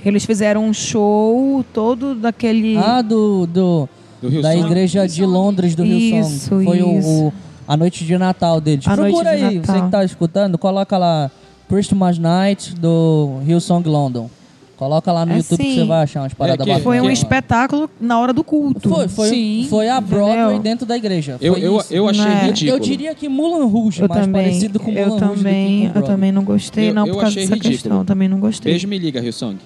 [0.04, 2.76] Eles fizeram um show todo daquele.
[2.78, 3.90] Ah, do, do,
[4.22, 6.66] Do da igreja de Londres do Rio Isso, Song.
[6.66, 7.08] Foi o- isso.
[7.28, 7.34] O,
[7.68, 8.86] a noite de Natal deles.
[8.88, 9.76] A noite Procura de aí, Natal.
[9.76, 11.32] você que tá escutando, coloca lá
[11.68, 14.30] Christmas Night do Rio Song London.
[14.78, 15.76] Coloca lá no É YouTube que sim.
[15.80, 16.84] você vai achar umas paradas que- bacanas.
[16.84, 18.90] Foi um que- espetáculo na hora do culto.
[18.90, 19.68] Foi, foi, Sim.
[19.70, 20.60] foi a Broadway Entendeu?
[20.60, 21.38] dentro da igreja.
[21.40, 21.94] Eu, Foi eu, isso.
[21.94, 22.46] eu achei Né?
[22.48, 22.78] ridículo.
[22.78, 25.38] Eu diria que Mulan Rouge, Eu mais também, parecido com Mulan eu Rouge do que
[25.38, 27.74] também, com eu também não gostei, Eu- não, eu por causa achei dessa ridículo.
[27.74, 27.98] questão.
[28.00, 28.74] Eu também não gostei.
[28.74, 29.58] Beijo me liga, Rio Song.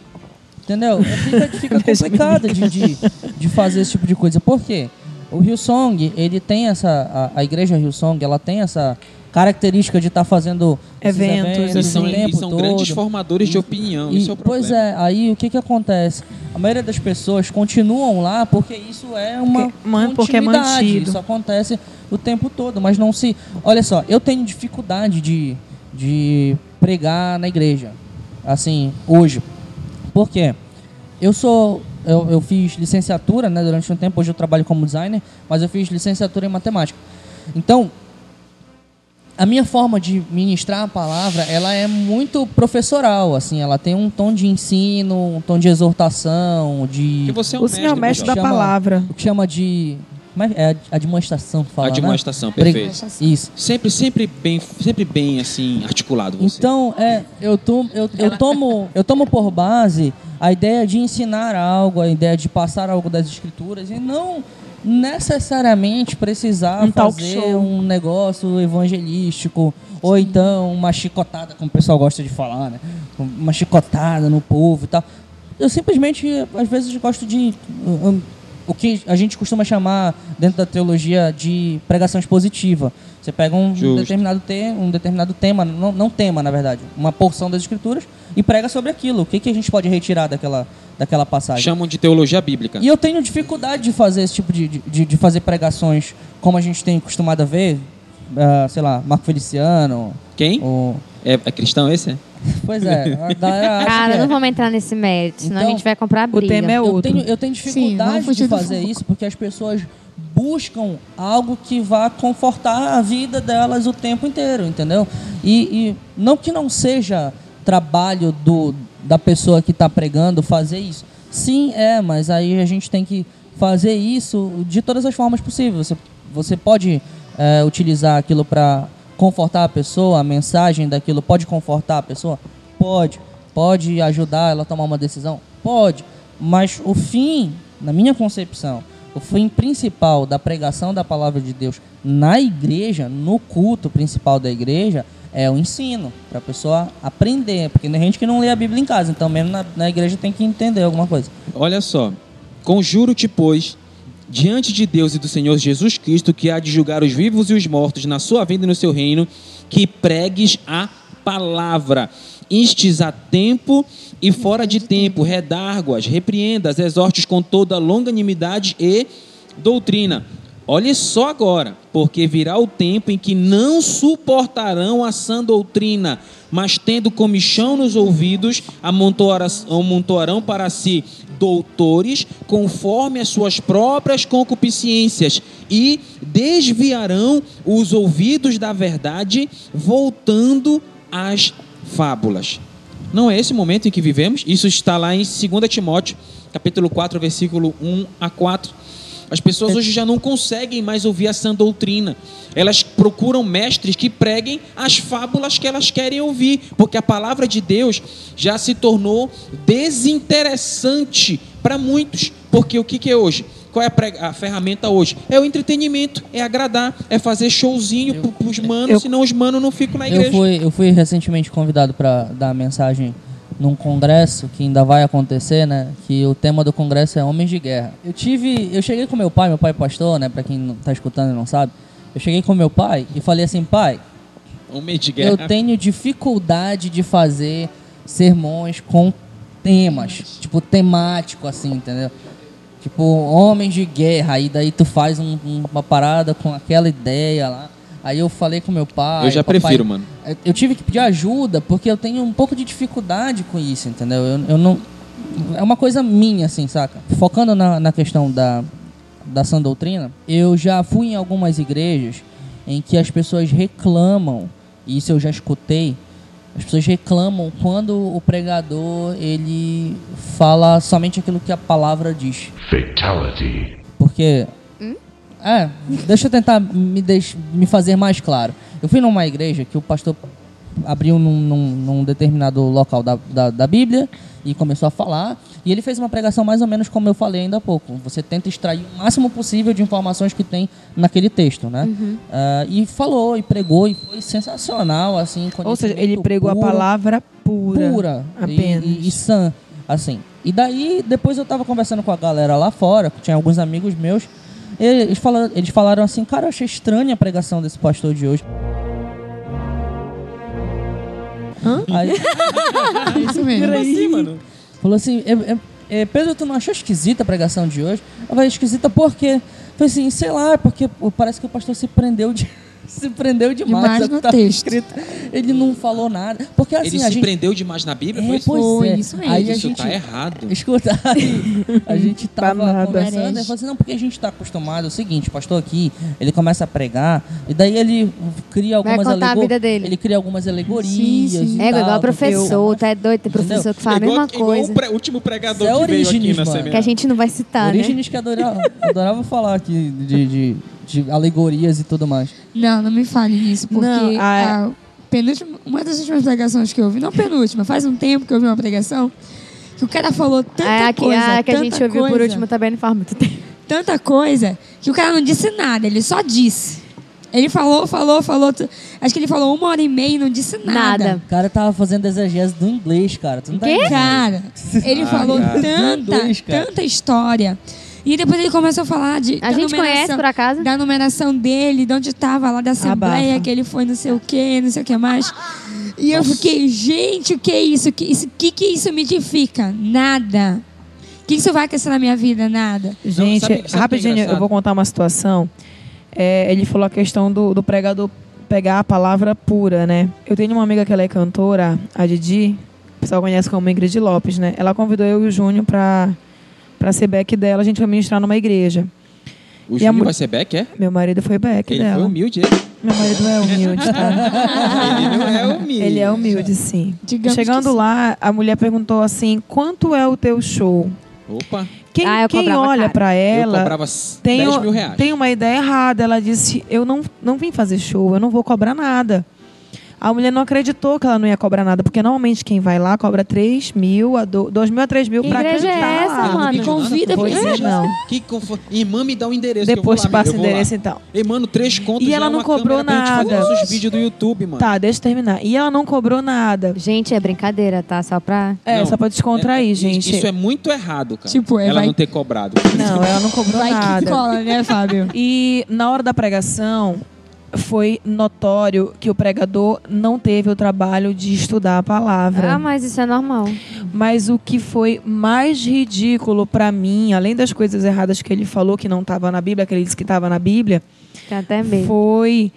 [0.63, 1.01] Entendeu?
[1.03, 2.97] Fica, fica complicado de, de,
[3.35, 4.39] de fazer esse tipo de coisa.
[4.39, 4.89] Por quê?
[5.31, 7.31] O Hillsong, ele tem essa.
[7.35, 8.95] A, a igreja Hillsong, ela tem essa
[9.31, 12.57] característica de estar fazendo esses Eventos, eventos Eles o são, tempo eles são todo.
[12.61, 14.11] grandes formadores de opinião.
[14.11, 14.59] E, isso é o problema.
[14.67, 16.23] pois é, aí o que que acontece?
[16.53, 21.09] A maioria das pessoas continuam lá porque isso é uma Porque- man- porque é mantido.
[21.09, 23.35] Isso acontece o tempo todo, mas não se...
[23.63, 25.55] Olha só, eu tenho dificuldade de,
[25.93, 27.91] de pregar na igreja,
[28.43, 29.43] assim, hoje.
[30.13, 30.55] Por quê?
[31.21, 31.81] Eu sou...
[32.05, 35.69] Eu, eu fiz licenciatura, né, durante um tempo, hoje eu trabalho como designer, mas eu
[35.69, 36.97] fiz licenciatura em matemática.
[37.55, 37.91] Então,
[39.39, 44.09] a minha forma de ministrar a palavra, ela é muito professoral, assim, ela tem um
[44.09, 48.01] tom de ensino, um tom de exortação, de Porque você é um O senhor mestre,
[48.01, 48.35] mestre da.
[48.35, 49.03] Chama- palavra.
[49.09, 49.97] o que chama de
[50.33, 51.95] como é, é a demonstração que fala, A né?
[51.95, 53.05] demonstração, Pre- perfeito.
[53.19, 53.51] Isso.
[53.55, 56.57] Sempre, sempre bem, sempre bem assim articulado você.
[56.57, 61.55] Então, é, eu, tomo, eu, eu, tomo, eu tomo por base a ideia de ensinar
[61.55, 64.43] algo, a ideia de passar algo das escrituras e não
[64.83, 67.59] necessariamente precisar Um fazer show.
[67.61, 72.79] um negócio evangelístico ou então uma chicotada, como o pessoal gosta de falar, né?
[73.17, 75.03] Uma chicotada no povo e tal.
[75.59, 77.53] Eu simplesmente, às vezes, gosto de
[77.85, 78.21] um,
[78.65, 82.93] o que a gente costuma chamar dentro da teologia de pregação expositiva.
[83.21, 83.97] Você pega um Justo.
[83.97, 88.41] determinado, te, um determinado tema, não, não tema, na verdade, uma porção das escrituras e
[88.41, 89.23] prega sobre aquilo.
[89.23, 90.65] O que, que a gente pode retirar daquela,
[90.97, 91.63] daquela passagem?
[91.63, 92.79] Chamam de teologia bíblica.
[92.81, 96.61] E eu tenho dificuldade de fazer esse tipo de, de, de fazer pregações como a
[96.61, 97.77] gente tem acostumado a ver,
[98.37, 100.61] ah, sei lá, Marco Feliciano, Quem?
[100.61, 100.95] ou...
[101.25, 102.17] É, é cristão esse?
[102.65, 104.21] Pois é, a galera Cara, que é.
[104.21, 106.47] não vamos entrar nesse mérito, senão Então, a gente vai comprar briga.
[106.47, 107.11] tema é eu outro.
[107.11, 109.81] tenho, eu tenho Sim, vamos dificuldade fugir de fazer isso porque as pessoas
[110.35, 115.07] buscam algo que vá confortar a vida delas o tempo inteiro, entendeu?
[115.43, 117.33] E, e não que não seja
[117.65, 118.73] trabalho do,
[119.03, 121.05] da pessoa que está pregando fazer isso.
[121.29, 123.25] Sim, é, mas aí a gente tem que
[123.57, 125.87] fazer isso de todas as formas possíveis.
[125.87, 125.97] Você,
[126.33, 127.01] você pode
[127.37, 128.87] é, utilizar aquilo para
[129.19, 132.39] confortar a pessoa, a mensagem daquilo pode confortar a pessoa?
[132.79, 133.19] Pode.
[133.53, 135.41] Pode ajudar ela a tomar uma decisão?
[135.61, 136.05] Pode.
[136.39, 137.51] Mas o fim,
[137.81, 138.81] na minha concepção,
[139.13, 144.49] o fim principal da pregação da palavra de Deus na igreja, no culto principal da
[144.49, 147.69] igreja, é o ensino, para a pessoa aprender.
[147.69, 150.15] Porque tem gente que não lê a Bíblia em casa, então mesmo na, na igreja
[150.15, 151.29] tem que entender alguma coisa.
[151.53, 152.13] Olha só.
[152.63, 153.77] Conjuro-te, pois,
[154.29, 157.53] diante de Deus e do Senhor Jesus Cristo, que há de julgar os vivos e
[157.53, 159.27] os mortos na sua vida e no seu reino,
[159.69, 160.87] que pregues a
[161.23, 162.09] palavra.
[162.49, 163.85] Instes a tempo
[164.21, 169.07] e fora de tempo, redarguas, repreendas, exortes com toda longanimidade e
[169.57, 170.25] doutrina.
[170.71, 176.19] Olhe só agora, porque virá o tempo em que não suportarão a sã doutrina,
[176.51, 181.03] mas tendo comichão nos ouvidos, amontoarão para si
[181.39, 190.79] doutores, conforme as suas próprias concupiscências, e desviarão os ouvidos da verdade, voltando
[191.11, 191.51] às
[191.83, 192.59] fábulas.
[193.11, 194.43] Não é esse momento em que vivemos?
[194.45, 196.15] Isso está lá em 2 Timóteo,
[196.53, 198.77] capítulo 4, versículo 1 a 4.
[199.31, 202.15] As pessoas hoje já não conseguem mais ouvir a sã doutrina.
[202.55, 207.61] Elas procuram mestres que preguem as fábulas que elas querem ouvir, porque a palavra de
[207.61, 208.01] Deus
[208.35, 209.29] já se tornou
[209.65, 212.31] desinteressante para muitos.
[212.51, 213.45] Porque o que, que é hoje?
[213.71, 213.87] Qual é
[214.19, 215.15] a, a ferramenta hoje?
[215.29, 219.61] É o entretenimento, é agradar, é fazer showzinho para os manos, eu- senão os manos
[219.61, 220.31] não ficam na Eu igreja.
[220.31, 223.13] fui, eu fui recentemente convidado para dar mensagem
[223.59, 225.89] num congresso que ainda vai acontecer, né?
[226.07, 227.93] Que o tema do congresso é Homens de Guerra.
[228.05, 230.29] Eu tive, eu cheguei com meu pai, meu pai é pastor, né?
[230.29, 231.71] Para quem não tá escutando e não sabe,
[232.15, 233.99] eu cheguei com meu pai e falei assim, pai,
[234.71, 235.29] Homem de guerra.
[235.31, 237.69] eu tenho dificuldade de fazer
[238.05, 239.11] sermões com
[239.61, 242.09] temas, tipo temático assim, entendeu?
[242.81, 245.37] Tipo, homens de guerra, aí daí tu faz um-
[245.69, 247.69] uma parada com aquela ideia lá.
[248.09, 249.27] Aí eu falei com meu pai.
[249.27, 250.03] Eu já papai- prefiro, mano.
[250.25, 253.87] É, Eu tive que pedir ajuda porque eu tenho um pouco de dificuldade com isso,
[253.87, 254.19] entendeu?
[254.23, 254.79] Eu, eu não.
[255.55, 256.99] É uma coisa minha, assim, saca?
[257.19, 258.63] Focando na, na questão da,
[259.25, 262.23] da sã doutrina, eu já fui em algumas igrejas
[262.65, 264.49] em que as pessoas reclamam,
[264.87, 265.95] e isso eu já escutei,
[266.57, 269.95] as pessoas reclamam quando o pregador ele
[270.37, 272.51] fala somente aquilo que a palavra diz.
[272.71, 273.77] Fatality.
[273.99, 274.47] Porque.
[275.43, 275.69] É,
[276.07, 278.53] deixa eu tentar me, deix- me fazer mais claro.
[278.81, 280.15] Eu fui numa igreja que o pastor
[280.85, 284.07] abriu num, num- num determinado local da, da, da Bíblia
[284.45, 285.37] e começou a falar.
[285.65, 287.93] E ele fez uma pregação mais ou menos como eu falei ainda há pouco.
[288.03, 291.87] Você tenta extrair o máximo possível de informações que tem naquele texto, né?
[292.31, 295.49] Ah, e falou, e pregou, e foi sensacional, assim.
[295.69, 297.91] Ou seja, ele pregou a puro palavra pura.
[297.91, 298.85] pura Apenas.
[298.85, 299.53] E, e, e sã,
[299.87, 300.19] assim.
[300.45, 304.23] E daí, depois eu tava conversando com a galera lá fora, tinha alguns amigos meus,
[304.85, 308.43] eles falaram, eles falaram assim, cara, eu achei estranha a pregação desse pastor de hoje.
[311.65, 311.83] Hã?
[311.93, 312.11] Aí,
[313.15, 313.65] É isso mesmo.
[313.67, 314.39] Como assim, mano?
[314.81, 315.57] falou assim, é, é-
[315.91, 318.01] é, Pedro, tu não achou esquisita a pregação de hoje?
[318.21, 319.35] Eu falei, esquisita por quê?
[319.35, 319.41] Eu
[319.75, 322.47] falei assim, sei lá, porque pô, parece que o pastor se prendeu de...
[322.89, 324.57] Se prendeu demais, Demais no tava texto.
[324.67, 324.93] escrito.
[325.31, 326.47] Ele não falou nada.
[326.55, 327.21] Porque assim, Ele a se gente.
[327.21, 328.23] prendeu demais na Bíblia?
[328.23, 328.45] É, foi isso?
[328.49, 328.95] pois Foi, é.
[328.97, 329.31] isso mesmo.
[329.33, 330.47] Aí a Isso gente, tá errado.
[330.51, 332.87] Escuta, aí a gente tava nada.
[332.87, 335.59] conversando, ele falou assim, não, porque a gente tá acostumado, é o seguinte, o pastor
[335.59, 338.11] aqui, ele começa a pregar, e daí ele
[338.49, 339.85] cria algumas contar a alego- vida dele.
[339.87, 341.57] Ele cria algumas alegorias Sim, sim.
[341.57, 343.73] e É igual tal, professor, porque tá é doido, tem professor Entendeu?
[343.75, 344.71] que fala a igual, mesma igual coisa.
[344.71, 346.69] o pre- último pregador Isso é que veio aqui na semente.
[346.71, 347.79] Que a gente não vai citar, né?
[347.79, 350.55] Orígenes que adorava, adorava falar aqui de, de,
[350.89, 352.29] de alegorias e tudo mais.
[352.53, 354.69] Não, não me fale nisso, porque Não, a- a
[355.09, 358.37] penúltima, uma das últimas pregações que eu ouvi, não penúltima, faz um tempo que eu
[358.37, 359.11] ouvi uma pregação,
[359.77, 362.23] que o cara falou tanta É, que, coisa, a que a gente ouviu por coisa,
[362.25, 363.37] último também não faz muito tempo.
[363.67, 366.79] Tanta coisa, que o cara não disse nada, ele só disse.
[367.31, 368.51] Ele falou, falou, falou.
[368.99, 371.03] Acho que ele falou uma hora e meia e não disse nada.
[371.05, 371.21] Nada.
[371.23, 373.39] O cara tava fazendo exegese do inglês, cara.
[373.39, 373.77] Tu não tá Quê?
[373.87, 374.43] Cara,
[374.83, 375.61] ele Ah, falou cara.
[375.61, 376.65] tanta, Dois, cara.
[376.65, 377.55] tanta história.
[378.05, 379.35] E depois ele começou a falar de.
[379.41, 380.63] A da gente conhece, numeração- por acaso?
[380.63, 383.39] Da numeração dele, de onde tava lá da Assembleia, Abafa.
[383.41, 385.31] que ele foi não sei o que, não sei o que mais.
[385.97, 387.89] E eu fiquei, gente, o que é isso?
[387.89, 389.73] O que, isso, que, que isso me edifica?
[389.77, 390.61] Nada.
[391.23, 392.47] O que isso vai acrescentar na minha vida?
[392.49, 392.95] Nada.
[393.05, 394.39] Gente, sabe- sabe é rapidinho, eu engraçado?
[394.39, 395.49] vou contar uma situação.
[396.15, 398.09] É, ele falou a questão do, do pregador
[398.47, 400.09] pegar a palavra pura, né?
[400.25, 402.55] Eu tenho uma amiga que ela é cantora, a Didi,
[402.97, 404.55] o pessoal conhece como Ingrid Lopes, né?
[404.57, 406.09] Ela convidou eu e o Júnior pra,
[406.79, 408.87] pra ser back dela, a gente vai ministrar numa igreja.
[409.67, 410.65] O E a Júnior mu- vai ser Beck, é?
[410.79, 411.95] Meu marido foi back Ele dela.
[411.97, 412.49] foi humilde, ele.
[412.81, 414.97] Meu marido é humilde, tá?
[414.97, 415.83] ele não é humilde.
[415.83, 416.95] Ele é humilde, sim.
[417.03, 417.75] Digamos que Chegando sim.
[417.75, 420.89] lá, a mulher perguntou assim: quanto é o teu show?
[421.29, 423.85] Opa, Quem, Ah, eu quem olha eu ela cobrava
[424.23, 424.95] tem, 10 o- mil reais.
[424.95, 426.03] tem uma ideia errada.
[426.03, 429.23] Ela disse: Eu não, não vim fazer show, eu não vou cobrar nada.
[430.01, 432.97] A mulher não acreditou que ela não ia cobrar nada, porque normalmente quem vai lá
[432.97, 436.13] cobra 3 mil, a 2 mil a 3 mil Que pra igreja é cantar essa,
[436.13, 436.19] lá.
[436.19, 436.57] Eu não mano?
[436.57, 437.15] nada, Convida.
[437.15, 437.85] Pois pra é, não.
[438.07, 439.65] Que confo- Irmã, me dá o endereço.
[439.65, 440.47] Depois lá, passa o vou lá.
[440.49, 440.97] endereço então.
[441.27, 443.23] Mano, três contos E ela é não uma cobrou nada.
[443.39, 444.57] nossos vídeos do YouTube, mano.
[444.59, 445.43] Tá, deixa eu terminar.
[445.43, 446.73] E ela não cobrou nada.
[446.77, 448.01] Gente, é brincadeira, tá?
[448.01, 448.55] Só pra.
[448.65, 450.15] É, Não, só pra descontrair, É- gente.
[450.15, 451.29] Isso é muito errado, cara.
[451.29, 452.55] Tipo, é, ela vai- não ter cobrado.
[452.77, 454.05] Não, ela não cobrou Vai nada.
[454.05, 455.07] que cola, né, Fábio?
[455.13, 456.95] E na hora da pregação,
[457.53, 462.53] foi notório que o pregador não teve o trabalho de estudar a palavra.
[462.53, 463.45] Ah, mas isso é normal.
[463.93, 468.77] Mas o que foi mais ridículo pra mim, além das coisas erradas que ele falou
[468.77, 470.81] que não estava na Bíblia, que ele disse que estava na Bíblia,
[471.31, 471.87] até medo.
[471.87, 472.51] foi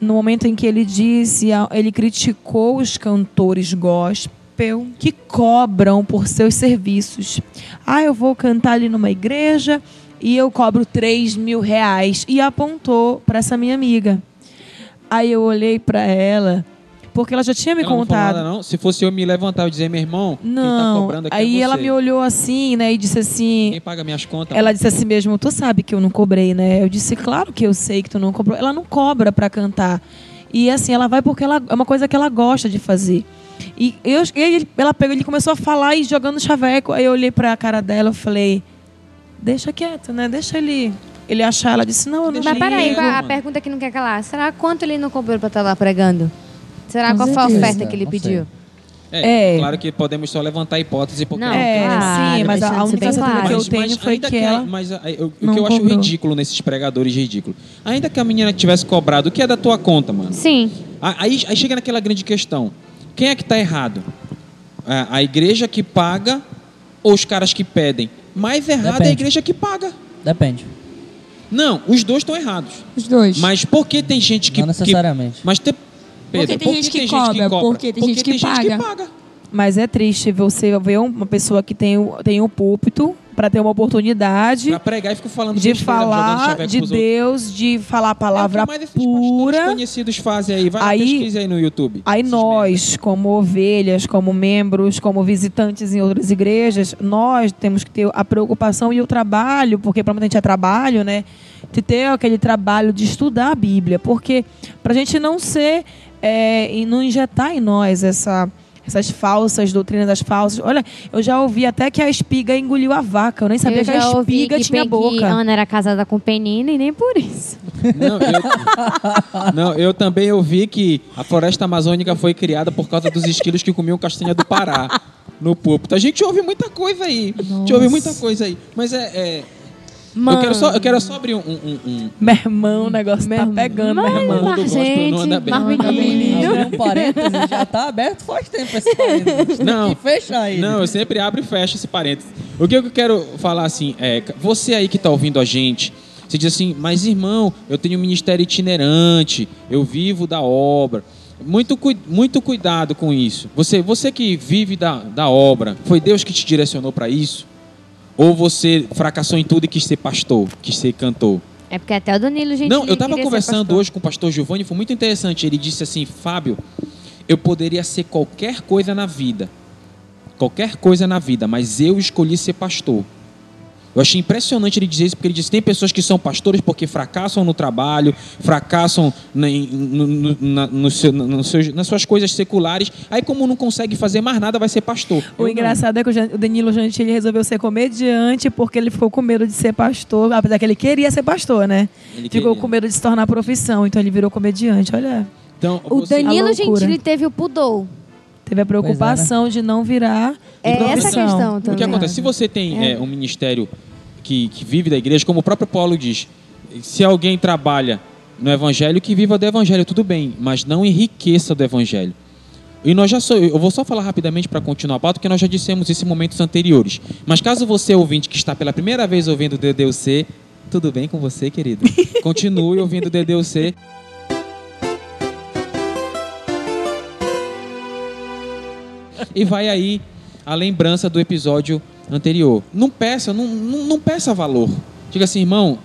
[0.00, 6.54] no momento em que ele disse, ele criticou os cantores gospel que cobram por seus
[6.54, 7.40] serviços.
[7.86, 9.80] Ah, eu vou cantar ali numa igreja
[10.20, 12.24] e eu cobro 3 mil reais.
[12.28, 14.22] E apontou para essa minha amiga.
[15.14, 16.64] Aí eu olhei para ela,
[17.12, 18.36] porque ela já tinha me Ela não falou contado.
[18.36, 18.62] nada, não?
[18.62, 21.64] Se fosse eu me levantar e dizer, meu irmão, tá Não, cobrando aqui aí é
[21.64, 24.56] ela me olhou assim, né, e disse assim: Quem paga minhas contas?
[24.56, 26.82] ela disse assim mesmo, tu sabe que eu não cobrei, né?
[26.82, 28.56] Eu disse, claro que eu sei que tu não cobrou.
[28.56, 30.00] Ela não cobra pra cantar.
[30.54, 33.24] E assim, ela vai porque ela, é uma coisa que ela gosta de fazer.
[33.76, 36.92] E eu, ele- ela pegou, ele começou a falar e jogando chaveco.
[36.92, 38.62] Aí eu olhei pra cara dela e falei,
[39.40, 40.28] deixa quieto, né?
[40.28, 40.92] Deixa ele,
[41.32, 41.72] ele achar.
[41.72, 44.22] Ela disse, não, eu não Mas peraí, a, a pergunta que não quer calar.
[44.24, 46.30] Será quanto ele não cobrou pra estar lá pregando?
[46.88, 48.46] Será Com qual foi a oferta que ele pediu?
[49.14, 49.58] É, É.
[49.58, 52.88] claro que podemos só levantar hipótese porque Não, É, Claro, sim, mas a, a única
[52.88, 53.46] certeza claro.
[53.46, 54.62] que eu tenho mas foi ainda que ela...
[54.64, 57.56] Mas ah, eu- o que eu acho ridículo nesses pregadores ridículos.
[57.84, 60.32] Ainda que a menina tivesse cobrado, o que é da tua conta, mano?
[60.32, 60.70] Sim.
[61.00, 62.70] A- Aí, aí chega naquela grande questão.
[63.14, 64.02] Quem é que tá errado?
[64.86, 66.40] A, a igreja que paga
[67.02, 68.08] ou os caras que pedem?
[68.34, 69.12] Mais errado é a Depende.
[69.12, 69.92] igreja que paga.
[70.24, 70.64] Depende.
[71.52, 72.72] Não, os dois estão errados.
[72.96, 73.38] Os dois.
[73.38, 74.60] Mas por que tem gente que.
[74.60, 75.40] Não necessariamente.
[75.40, 75.74] Que, mas tem,
[76.32, 77.48] Pedro, tem gente que cobra?
[77.50, 79.08] Porque tem gente que paga.
[79.52, 83.60] Mas é triste você ver uma pessoa que tem o, tem o púlpito, para ter
[83.60, 86.90] uma oportunidade Pra pregar e fico falando de falar de pros outros.
[86.90, 89.64] Deus, de falar a É o que palavra mais esses pastores pura.
[89.66, 90.70] conhecidos fazem aí.
[90.70, 92.02] Vai Aí- pesquisa aí no YouTube.
[92.04, 98.08] Aí nós, como ovelhas, como membros, como visitantes em outras igrejas, nós temos que ter
[98.12, 101.24] a preocupação e o trabalho, porque gente é trabalho, né?
[101.72, 104.44] De ter aquele trabalho de estudar a Bíblia, porque
[104.82, 105.84] para a gente não ser
[106.20, 108.48] é, e não injetar em nós essa
[108.86, 110.60] essas falsas doutrinas das falsas.
[110.64, 113.44] Olha, eu já ouvi até que a espiga engoliu a vaca.
[113.44, 115.26] Eu nem sabia eu que a espiga que, tinha Pe- que boca.
[115.26, 117.56] Ana era casada com Penina e nem por isso.
[117.96, 118.42] Não eu,
[119.54, 123.72] não, eu também ouvi que a floresta amazônica foi criada por causa dos esquilos que
[123.72, 125.00] comiam castanha do Pará
[125.40, 125.94] no púlpito.
[125.94, 127.34] A gente ouve muita coisa aí.
[127.38, 128.58] A gente ouve muita coisa aí.
[128.74, 129.02] Mas é.
[129.14, 129.44] é-
[130.14, 131.38] eu, quero só, eu quero só abrir um.
[131.38, 134.42] um- um- Meu irmão, o negócio tá pegando, meu Mas, irmão.
[134.42, 135.54] mas, gospel não gente, anda bem.
[135.54, 136.48] mas Não anda menino.
[136.50, 139.58] Abriu um parênteses, já tá aberto faz tempo esse parênteses.
[139.60, 139.86] Não.
[139.88, 140.60] Tem que fechar ele.
[140.60, 142.30] Não, eu sempre abro e fecho esse parênteses.
[142.58, 145.92] O que eu quero falar assim é, você aí que está ouvindo a gente,
[146.28, 151.02] você diz assim, mas irmão, eu tenho um ministério itinerante, eu vivo da obra.
[151.44, 153.50] Muito, muito cuidado com isso.
[153.56, 157.46] Você, você que vive da, da obra, foi Deus que te direcionou para isso?
[158.16, 161.40] Ou você fracassou em tudo e quis ser pastor, quis ser cantor?
[161.70, 162.68] É porque até o Danilo, gente.
[162.68, 165.46] Não, eu estava conversando hoje com o pastor Giovanni, foi muito interessante.
[165.46, 166.58] Ele disse assim: Fábio,
[167.26, 169.48] eu poderia ser qualquer coisa na vida,
[170.36, 173.02] qualquer coisa na vida, mas eu escolhi ser pastor.
[173.94, 176.86] Eu achei impressionante ele dizer isso, porque ele disse: tem pessoas que são pastores porque
[176.86, 182.90] fracassam no trabalho, fracassam na- no- na- no seu- no seus- nas suas coisas seculares,
[183.10, 185.22] aí, como não consegue fazer mais nada, vai ser pastor.
[185.22, 185.48] Eu O não.
[185.48, 189.52] engraçado é que o Danilo Gentili resolveu ser comediante porque ele ficou com medo de
[189.52, 191.88] ser pastor, apesar que ele queria ser pastor, né?
[192.16, 192.60] Ele Ficou queria.
[192.60, 194.94] com medo de se tornar profissão, então ele virou comediante.
[194.94, 195.26] Olha,
[195.58, 196.52] Então, O você- Danilo.
[196.52, 197.86] Gentili teve o pudor.
[198.52, 201.84] Teve a preocupação de não virar É essa a questão O que também.
[201.84, 202.14] acontece?
[202.14, 203.66] Se você tem é, um ministério
[204.22, 206.28] que, que vive da igreja, como o próprio Paulo diz,
[206.82, 207.98] se alguém trabalha
[208.38, 212.12] no evangelho, que viva do evangelho, tudo bem, mas não enriqueça do evangelho.
[212.84, 215.40] E nós já sou, eu vou só falar rapidamente para continuar a pauta, porque nós
[215.40, 217.00] já dissemos isso em momentos anteriores.
[217.24, 220.26] Mas caso você ouvinte que está pela primeira vez ouvindo o DDUC,
[220.70, 221.84] tudo bem com você, querido?
[222.22, 223.74] Continue ouvindo o DDUC.
[229.34, 230.00] E vai aí
[230.44, 231.80] a lembrança do episódio
[232.10, 232.62] anterior.
[232.72, 234.68] Não peça, não, não, não peça valor.
[235.10, 235.78] Diga assim, irmão,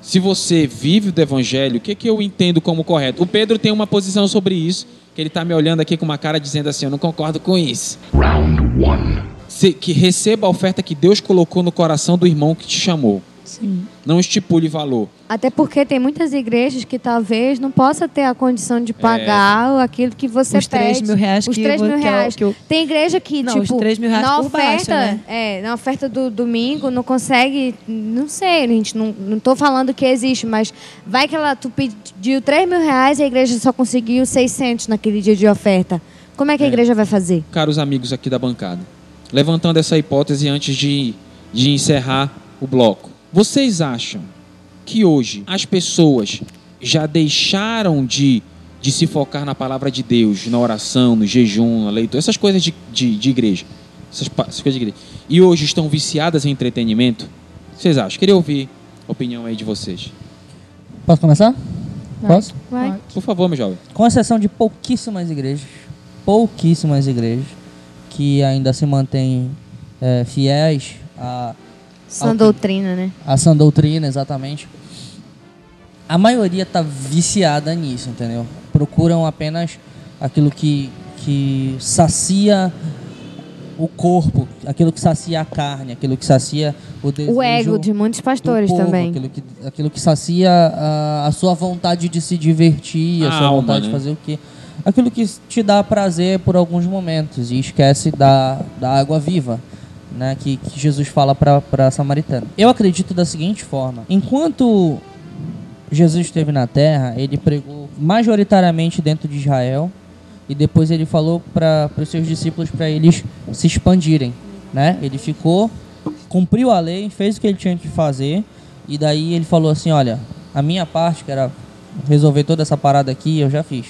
[0.00, 3.22] se você vive do evangelho, o que, que eu entendo como correto?
[3.22, 6.18] O Pedro tem uma posição sobre isso, que ele está me olhando aqui com uma
[6.18, 7.98] cara dizendo assim, eu não concordo com isso.
[8.12, 9.22] Round one.
[9.48, 13.22] Se- que receba a oferta que Deus colocou no coração do irmão que te chamou.
[13.58, 13.86] Sim.
[14.04, 15.08] Não estipule valor.
[15.28, 18.80] Até porque tem muitas igrejas que talvez não possa ter a condição É.
[18.80, 21.08] de pagar aquilo que você Os três pede.
[21.08, 22.36] mil reais Os que 3 eu- mil que eu- reais.
[22.36, 24.94] que eu- Tem igreja que, Não, os tipo, 3 mil reais na por baixo, oferta,
[24.94, 25.20] né?
[25.26, 30.04] é, na oferta do domingo, não consegue, não sei, gente, não, não tô falando que
[30.04, 30.72] existe, mas
[31.06, 35.20] vai que ela, tu pediu 3 mil reais e a igreja só conseguiu 600 naquele
[35.22, 36.00] dia de oferta.
[36.36, 36.68] Como é que a É.
[36.68, 37.42] igreja vai fazer?
[37.50, 38.80] Caros amigos aqui da bancada,
[39.32, 41.14] levantando essa hipótese antes de,
[41.52, 42.30] de encerrar
[42.60, 43.05] o bloco.
[43.32, 44.22] Vocês acham
[44.84, 46.40] que hoje as pessoas
[46.80, 48.42] já deixaram de,
[48.80, 52.62] de se focar na palavra de Deus, na oração, no jejum, na leitura, essas coisas
[52.62, 53.64] de, de, de igreja?
[54.12, 54.96] Essas, essas coisas de igreja.
[55.28, 57.28] E hoje estão viciadas em entretenimento?
[57.76, 58.18] Vocês acham?
[58.18, 58.68] Queria ouvir
[59.08, 60.12] a opinião aí de vocês.
[61.04, 61.54] Posso começar?
[62.26, 62.54] Posso?
[62.70, 62.98] Vai.
[63.12, 63.78] Por favor, meu jovem.
[63.92, 65.66] Com exceção de pouquíssimas igrejas,
[66.24, 67.44] pouquíssimas igrejas
[68.10, 69.50] que ainda se mantêm
[70.00, 71.54] é, fiéis a,
[72.08, 73.10] Sã Ao- doutrina, né?
[73.26, 74.68] a sã doutrina, exatamente.
[76.08, 78.46] A maioria tá viciada nisso, entendeu?
[78.72, 79.78] Procuram apenas
[80.20, 80.88] aquilo que,
[81.18, 82.72] que sacia
[83.78, 87.92] o corpo, aquilo que sacia a carne, aquilo que sacia o desejo O ego de
[87.92, 89.10] muitos pastores povo, também.
[89.10, 93.46] Aquilo que, aquilo que sacia a, a sua vontade de se divertir, a, A sua
[93.48, 93.86] alma, vontade né?
[93.86, 94.38] de fazer o quê?
[94.84, 99.60] Aquilo que te dá prazer por alguns momentos e esquece da, da água viva.
[100.12, 102.46] Né, que, que Jesus fala para a samaritana.
[102.56, 104.98] Eu acredito da seguinte forma: enquanto
[105.90, 109.90] Jesus esteve na terra, ele pregou majoritariamente dentro de Israel
[110.48, 114.32] e depois ele falou para os seus discípulos para eles se expandirem,
[114.72, 114.98] né?
[115.02, 115.70] Ele ficou,
[116.28, 118.44] cumpriu a lei, fez o que ele tinha que fazer
[118.88, 120.18] e daí ele falou assim, olha,
[120.54, 121.50] a minha parte que era
[122.08, 123.86] resolver toda essa parada aqui, eu já fiz.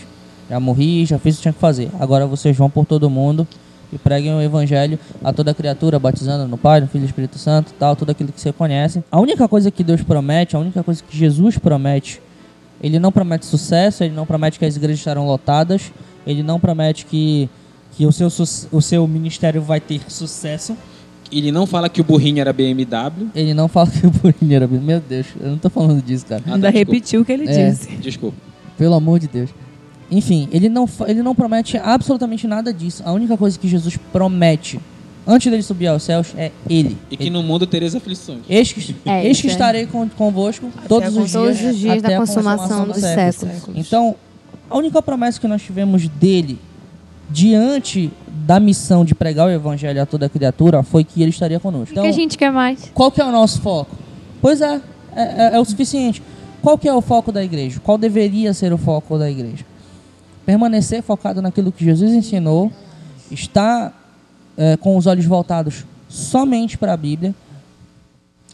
[0.49, 1.91] Já morri, já fiz o que tinha que fazer.
[1.99, 3.47] Agora vocês vão por todo mundo
[3.93, 7.39] e preguem o evangelho a toda criatura, batizando no Pai, no Filho e no Espírito
[7.39, 9.03] Santo, tal, tudo aquilo que você conhece.
[9.11, 12.21] A única coisa que Deus promete, a única coisa que Jesus promete,
[12.83, 15.93] ele não promete sucesso, ele não promete que as igrejas estarão lotadas,
[16.27, 17.49] ele não promete que,
[17.97, 18.29] que o, seu,
[18.73, 20.77] o seu ministério vai ter sucesso.
[21.33, 23.29] Ele não fala que o burrinho era BMW.
[23.35, 24.67] Ele não fala que o burrinho era...
[24.69, 26.43] Meu Deus, eu não tô falando disso, cara.
[26.47, 26.93] Ah, Ainda tá, desculpa.
[26.93, 27.71] repetiu o que ele É.
[27.71, 27.89] disse.
[27.97, 28.37] Desculpa.
[28.79, 29.51] Pelo amor de Deus.
[30.11, 33.03] Enfim, ele não, ele não promete absolutamente nada disso.
[33.05, 34.79] A única coisa que Jesus promete
[35.27, 36.97] antes dele subir aos céus é ele.
[37.11, 38.41] E que no mundo tereis aflições.
[38.49, 39.51] Eis que, É, eis que é.
[39.51, 42.99] estarei con- convosco todos a os Todos dias, os dias até da a consumação dos
[42.99, 43.55] séculos.
[43.75, 44.15] Então,
[44.71, 46.59] a única promessa que nós tivemos dele
[47.29, 48.11] diante
[48.47, 51.89] da missão de pregar o evangelho a toda criatura foi que ele estaria conosco.
[51.91, 52.91] O Então, que a gente quer mais?
[52.95, 53.97] qual que é o nosso foco?
[54.41, 54.81] Pois é,
[55.15, 56.23] é, é- é o suficiente.
[56.63, 57.81] Qual que é o foco da igreja?
[57.83, 59.65] Qual deveria ser o foco da igreja?
[60.47, 62.71] Permanecer focado naquilo que Jesus ensinou,
[63.31, 63.93] estar
[64.57, 67.35] é, com os olhos voltados somente para a Bíblia,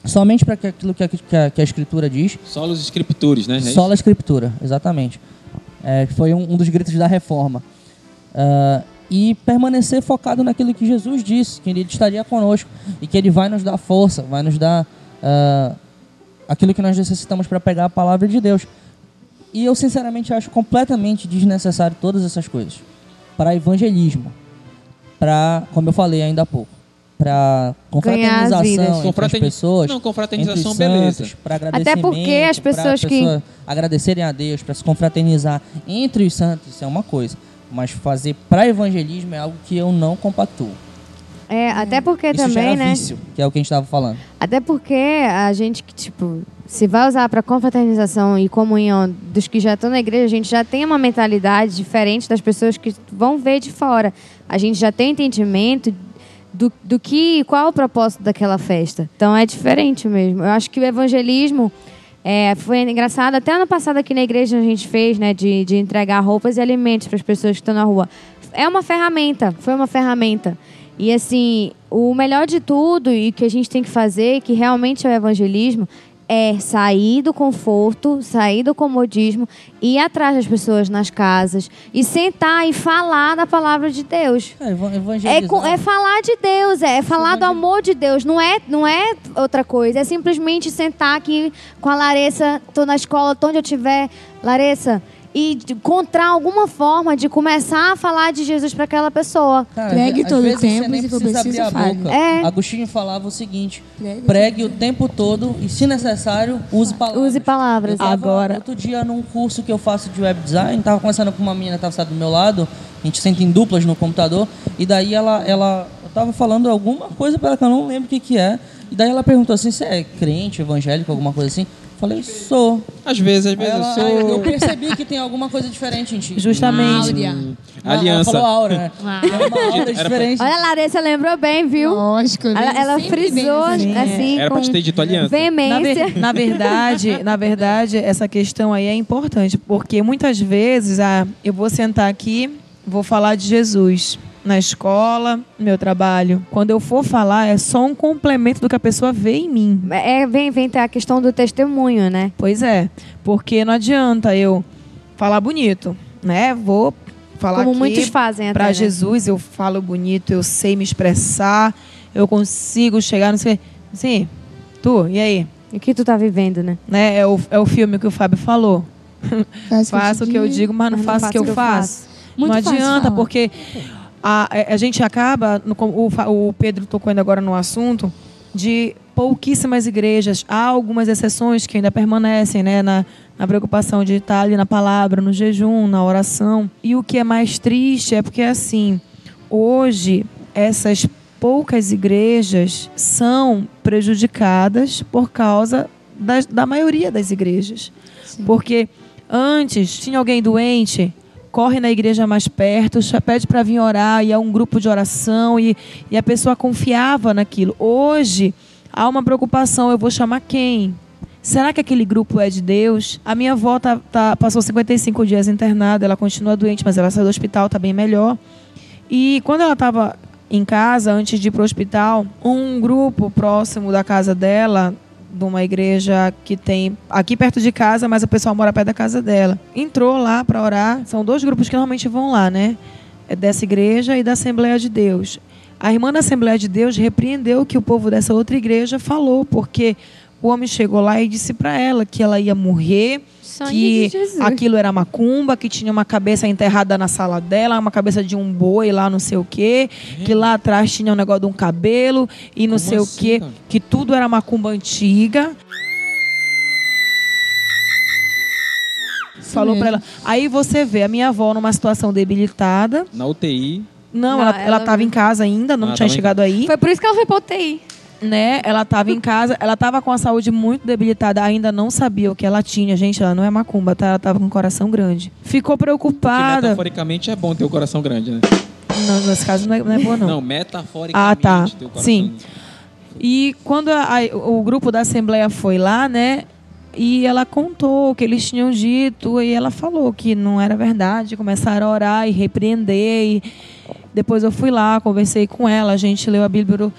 [0.05, 3.61] somente para aquilo que a, que a- que a Escritura diz, Solos escriptores, né?
[3.61, 5.21] Sola Escritura, exatamente.
[5.85, 7.63] É, foi um, um dos gritos da reforma.
[8.35, 12.71] Ah, e permanecer focado naquilo que Jesus disse, que Ele estaria conosco
[13.03, 14.87] e que Ele vai nos dar força, vai nos dar
[15.23, 15.75] ah,
[16.49, 18.67] aquilo que nós necessitamos para pegar a palavra de Deus.
[19.53, 22.81] E eu, sinceramente, acho completamente desnecessário todas essas coisas
[23.37, 24.33] para evangelismo,
[25.19, 26.69] para, como eu falei ainda há pouco,
[27.19, 28.65] para confraternização
[29.05, 31.25] entre as pessoas, Não, confraternização, entre beleza.
[31.25, 31.37] santos,
[31.73, 36.69] Até porque as pessoas que- pessoa agradecerem a Deus, para se confraternizar entre os santos,
[36.69, 37.37] isso é uma coisa.
[37.71, 40.73] Mas fazer para evangelismo é algo que eu não compactuo.
[41.49, 42.91] É, até porque já também, é né?
[42.91, 44.19] vício, que é o que a gente estava falando.
[44.41, 46.43] Até porque a gente que, tipo,
[46.73, 50.49] se vai usar para confraternização e comunhão dos que já estão na igreja, a gente
[50.49, 54.11] já tem uma mentalidade diferente das pessoas que vão ver de fora.
[54.49, 55.95] A gente já tem entendimento
[56.51, 59.07] do, do que, qual é o propósito daquela festa.
[59.15, 60.43] Então é diferente mesmo.
[60.43, 61.71] Eu acho que o evangelismo
[62.25, 63.35] é, foi engraçado.
[63.35, 66.61] Até ano passado aqui na igreja a gente fez, né, de, de entregar roupas e
[66.63, 68.09] alimentos para as pessoas que estão na rua.
[68.51, 70.57] É uma ferramenta, foi uma ferramenta.
[70.99, 75.07] E assim, o melhor de tudo e que a gente tem que fazer, que realmente
[75.07, 75.87] é o evangelismo,
[76.35, 79.47] é sair do conforto, sair do comodismo,
[79.83, 84.55] ir atrás das pessoas nas casas e sentar e falar da palavra de Deus.
[84.59, 84.73] É,
[85.67, 89.15] É, é falar de Deus, é, falar do amor de Deus, não é, não é
[89.37, 91.53] outra coisa, é simplesmente sentar aqui
[91.83, 94.09] com a Larissa, tô na escola, tô onde eu estiver,
[94.43, 95.03] Larissa,
[95.35, 99.67] e encontrar alguma forma de começar a falar de Jesus para aquela pessoa.
[99.75, 101.95] Cara, Pregue todo vezes tempo, você nem se for precisa preciso, abrir a fale.
[101.95, 102.15] boca.
[102.15, 102.45] É.
[102.45, 107.23] Agostinho falava o seguinte: Pregue pregue o tempo todo e, se necessário, use palavras.
[107.29, 107.99] Use palavras.
[107.99, 111.43] Tava Agora- Outro dia, num curso que eu faço de web design, tava conversando com
[111.43, 112.69] uma menina que tava sentada do meu lado,
[113.03, 114.47] a gente senta em duplas no computador,
[114.79, 118.07] e daí ela, ela eu tava falando alguma coisa para ela que eu não lembro
[118.07, 118.59] o que, que é.
[118.91, 121.67] E daí ela perguntou assim: você é crente, evangélico, alguma coisa assim?
[122.03, 122.83] Eu falei, sou.
[123.05, 124.05] Às vezes, às vezes ela- eu sou.
[124.05, 126.35] aí eu percebi que tem alguma coisa diferente em ti.
[126.37, 127.07] Justamente.
[127.11, 127.37] Áurea.
[127.85, 128.31] Ah, Aliança.
[128.31, 128.93] Ela falou aura, né?
[129.05, 129.21] Ah.
[129.21, 130.43] Tem uma aura diferente.
[130.43, 131.95] Olha, a Larissa lembrou bem, viu?
[131.95, 133.97] Lógico, Ela, vejo ela frisou assim.
[133.97, 135.23] assim, Era pra te ter dito aliança.
[135.31, 136.07] Na, veemência.
[136.09, 141.53] ver- na verdade, na verdade, essa questão aí é importante, porque muitas vezes, ah, eu
[141.53, 142.51] vou sentar aqui,
[142.85, 146.45] vou falar de Jesus na escola, no meu trabalho.
[146.51, 149.83] Quando eu for falar, é só um complemento do que a pessoa vê em mim.
[149.91, 152.33] É, vem, vem ter a questão do testemunho, né?
[152.37, 152.91] Pois é,
[153.23, 154.65] porque não adianta eu
[155.17, 156.55] falar bonito, né?
[156.55, 156.93] Vou
[157.39, 158.75] falar Como aqui muitos fazem até, para né?
[158.75, 161.75] Jesus, eu falo bonito, eu sei me expressar,
[162.15, 163.59] eu consigo chegar, não sei,
[163.93, 164.29] sim.
[164.83, 165.47] Tu, e aí?
[165.73, 166.77] E o que tu tá vivendo, né?
[166.87, 167.17] Né?
[167.17, 168.85] É o, é o filme que o Fábio falou.
[169.69, 172.09] Faço Faço o que eu digo, mas não faço o que eu faço.
[172.37, 173.17] Muito não adianta, falar.
[173.17, 173.51] porque
[174.23, 178.13] a, a gente acaba, no- o, o Pedro tocou ainda agora no assunto,
[178.55, 180.45] de pouquíssimas igrejas.
[180.49, 183.05] Há algumas exceções que ainda permanecem né, na,
[183.39, 186.71] na preocupação de estar ali na palavra, no jejum, na oração.
[186.83, 189.01] E o que é mais triste é porque, assim,
[189.51, 191.07] hoje, essas
[191.41, 197.91] poucas igrejas são prejudicadas por causa das- da maioria das igrejas.
[198.47, 198.89] Porque
[199.29, 201.13] antes tinha alguém doente,
[201.53, 205.61] corre na igreja mais perto, pede para vir orar, e é um grupo de oração,
[205.61, 205.77] e,
[206.11, 207.77] e a pessoa confiava naquilo.
[207.79, 208.55] Hoje
[208.91, 210.95] há uma preocupação: eu vou chamar quem?
[211.43, 213.21] Será que aquele grupo é de Deus?
[213.25, 217.25] A minha avó tá, tá- passou 55 dias internada, ela continua doente, mas ela saiu
[217.25, 218.39] do hospital, está bem melhor.
[219.11, 220.17] E quando ela estava
[220.49, 224.95] em casa, antes de ir para o hospital, um grupo próximo da casa dela,
[225.33, 228.95] de uma igreja que tem aqui perto de casa, mas o pessoal mora perto da
[228.95, 231.03] casa dela, entrou lá para orar.
[231.07, 232.77] São dois grupos que normalmente vão lá, né?
[233.29, 235.41] É dessa igreja e da Assembleia de Deus.
[235.81, 239.45] A irmã da Assembleia de Deus repreendeu o que o povo dessa outra igreja falou,
[239.45, 239.97] porque
[240.43, 244.77] O homem chegou lá e disse para ela que ela ia morrer, Sangue que aquilo
[244.77, 248.91] era macumba, que tinha uma cabeça enterrada na sala dela, uma cabeça de um boi
[248.91, 249.89] lá, não sei o quê,
[250.25, 253.19] que lá atrás tinha um negócio de um cabelo e não Como sei assim, o
[253.21, 253.53] quê, cara?
[253.69, 255.53] que tudo era macumba antiga.
[259.43, 259.81] Falou mesmo.
[259.81, 260.03] para ela.
[260.25, 263.07] Aí você vê a minha avó numa situação debilitada.
[263.13, 263.85] Na UTI.
[264.13, 266.67] Não, Não, ela, ela- ela tava em casa ainda, não Ah, tinha chegado aí.
[266.67, 267.81] Foi por isso que ela foi pra UTI.
[268.23, 268.61] Né?
[268.65, 272.37] Ela estava em casa, ela estava com a saúde muito debilitada, ainda não sabia o
[272.37, 272.97] que ela tinha.
[272.97, 274.07] Gente, ela não é macumba, tá?
[274.07, 275.33] Ela estava com o coração grande.
[275.43, 276.63] Ficou Que preocupada.
[276.69, 278.41] metaforicamente é bom ter o coração grande, né?
[279.07, 280.27] Não, nesse caso não é, não é boa, não.
[280.29, 281.65] Não, metaforicamente Ah, tá.
[281.65, 282.35] ter o coração Sim.
[283.21, 286.45] E quando a- a- o grupo da Assembleia foi lá, né?
[286.97, 291.37] E ela contou o que eles tinham dito e ela falou que não era verdade.
[291.37, 293.27] Começaram a orar e repreender.
[293.37, 293.43] E
[294.13, 296.93] depois eu fui lá, conversei com ela, a gente leu a Bíblia.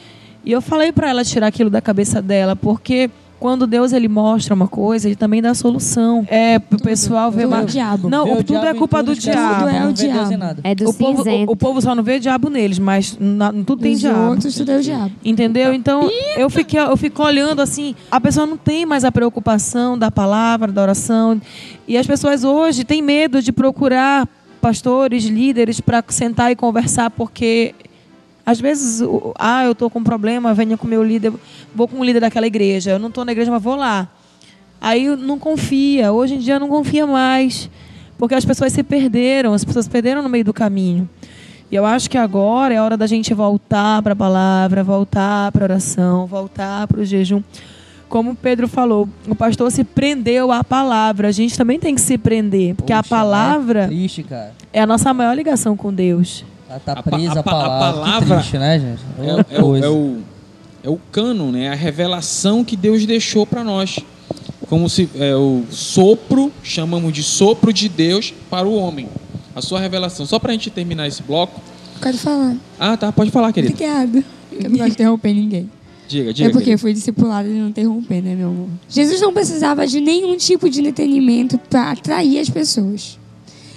[0.43, 4.53] E eu falei para ela tirar aquilo da cabeça dela, porque quando Deus ele mostra
[4.53, 6.25] uma coisa, ele também dá solução.
[6.29, 7.63] É pro pessoal ver Tudo é uma...
[7.63, 8.09] o diabo.
[8.09, 9.55] Não, Vê o tudo diabo é culpa tudo, do diabo.
[9.55, 10.61] Tudo é o vê diabo.
[10.63, 13.77] É do O povo, o, o povo só não vê diabo neles, mas na, tudo
[13.77, 14.29] tem Os diabo.
[14.29, 15.11] outros, tudo é o diabo.
[15.25, 15.73] Entendeu?
[15.73, 20.09] Então, eu fiquei, eu fico olhando assim, a pessoa não tem mais a preocupação da
[20.09, 21.41] palavra, da oração.
[21.85, 24.25] E as pessoas hoje têm medo de procurar
[24.61, 27.75] pastores, líderes para sentar e conversar, porque
[28.45, 29.01] às vezes,
[29.39, 31.31] ah, eu estou com um problema, venho com o meu líder,
[31.73, 32.91] vou com o líder daquela igreja.
[32.91, 34.09] Eu não estou na igreja, mas vou lá.
[34.81, 36.11] Aí não confia.
[36.11, 37.69] Hoje em dia não confia mais.
[38.17, 41.09] Porque as pessoas se perderam, as pessoas perderam no meio do caminho.
[41.71, 45.63] E eu acho que agora é hora da gente voltar para a palavra, voltar para
[45.63, 47.41] a oração, voltar para o jejum.
[48.09, 51.29] Como o Pedro falou, o pastor se prendeu à palavra.
[51.29, 54.25] A gente também tem que se prender, porque a Poxa, palavra É triste,
[54.71, 56.45] é a nossa maior ligação com Deus.
[56.73, 58.01] Ela tá A pa- presa a a, pa- a palavra.
[58.01, 59.01] palavra Que triste, né, gente?
[59.19, 60.17] É, é é, o,
[60.83, 61.69] é o cânon, né?
[61.69, 63.99] A revelação que Deus deixou para nós.
[64.67, 69.07] Como se é o sopro, chamamos de sopro de Deus para o homem.
[69.55, 70.25] A sua revelação.
[70.25, 71.61] Só para a gente terminar esse bloco.
[72.01, 72.55] Pode falar.
[72.79, 73.11] Ah, tá.
[73.11, 73.73] Pode falar, querido.
[73.75, 74.23] Obrigada.
[74.51, 75.69] Eu não gosto de interromper ninguém.
[76.07, 76.49] Diga, diga.
[76.49, 76.81] é porque querido.
[76.81, 78.67] fui discipulada de não interromper, né, meu amor?
[78.89, 83.19] Jesus não precisava de nenhum tipo de entretenimento para atrair as pessoas.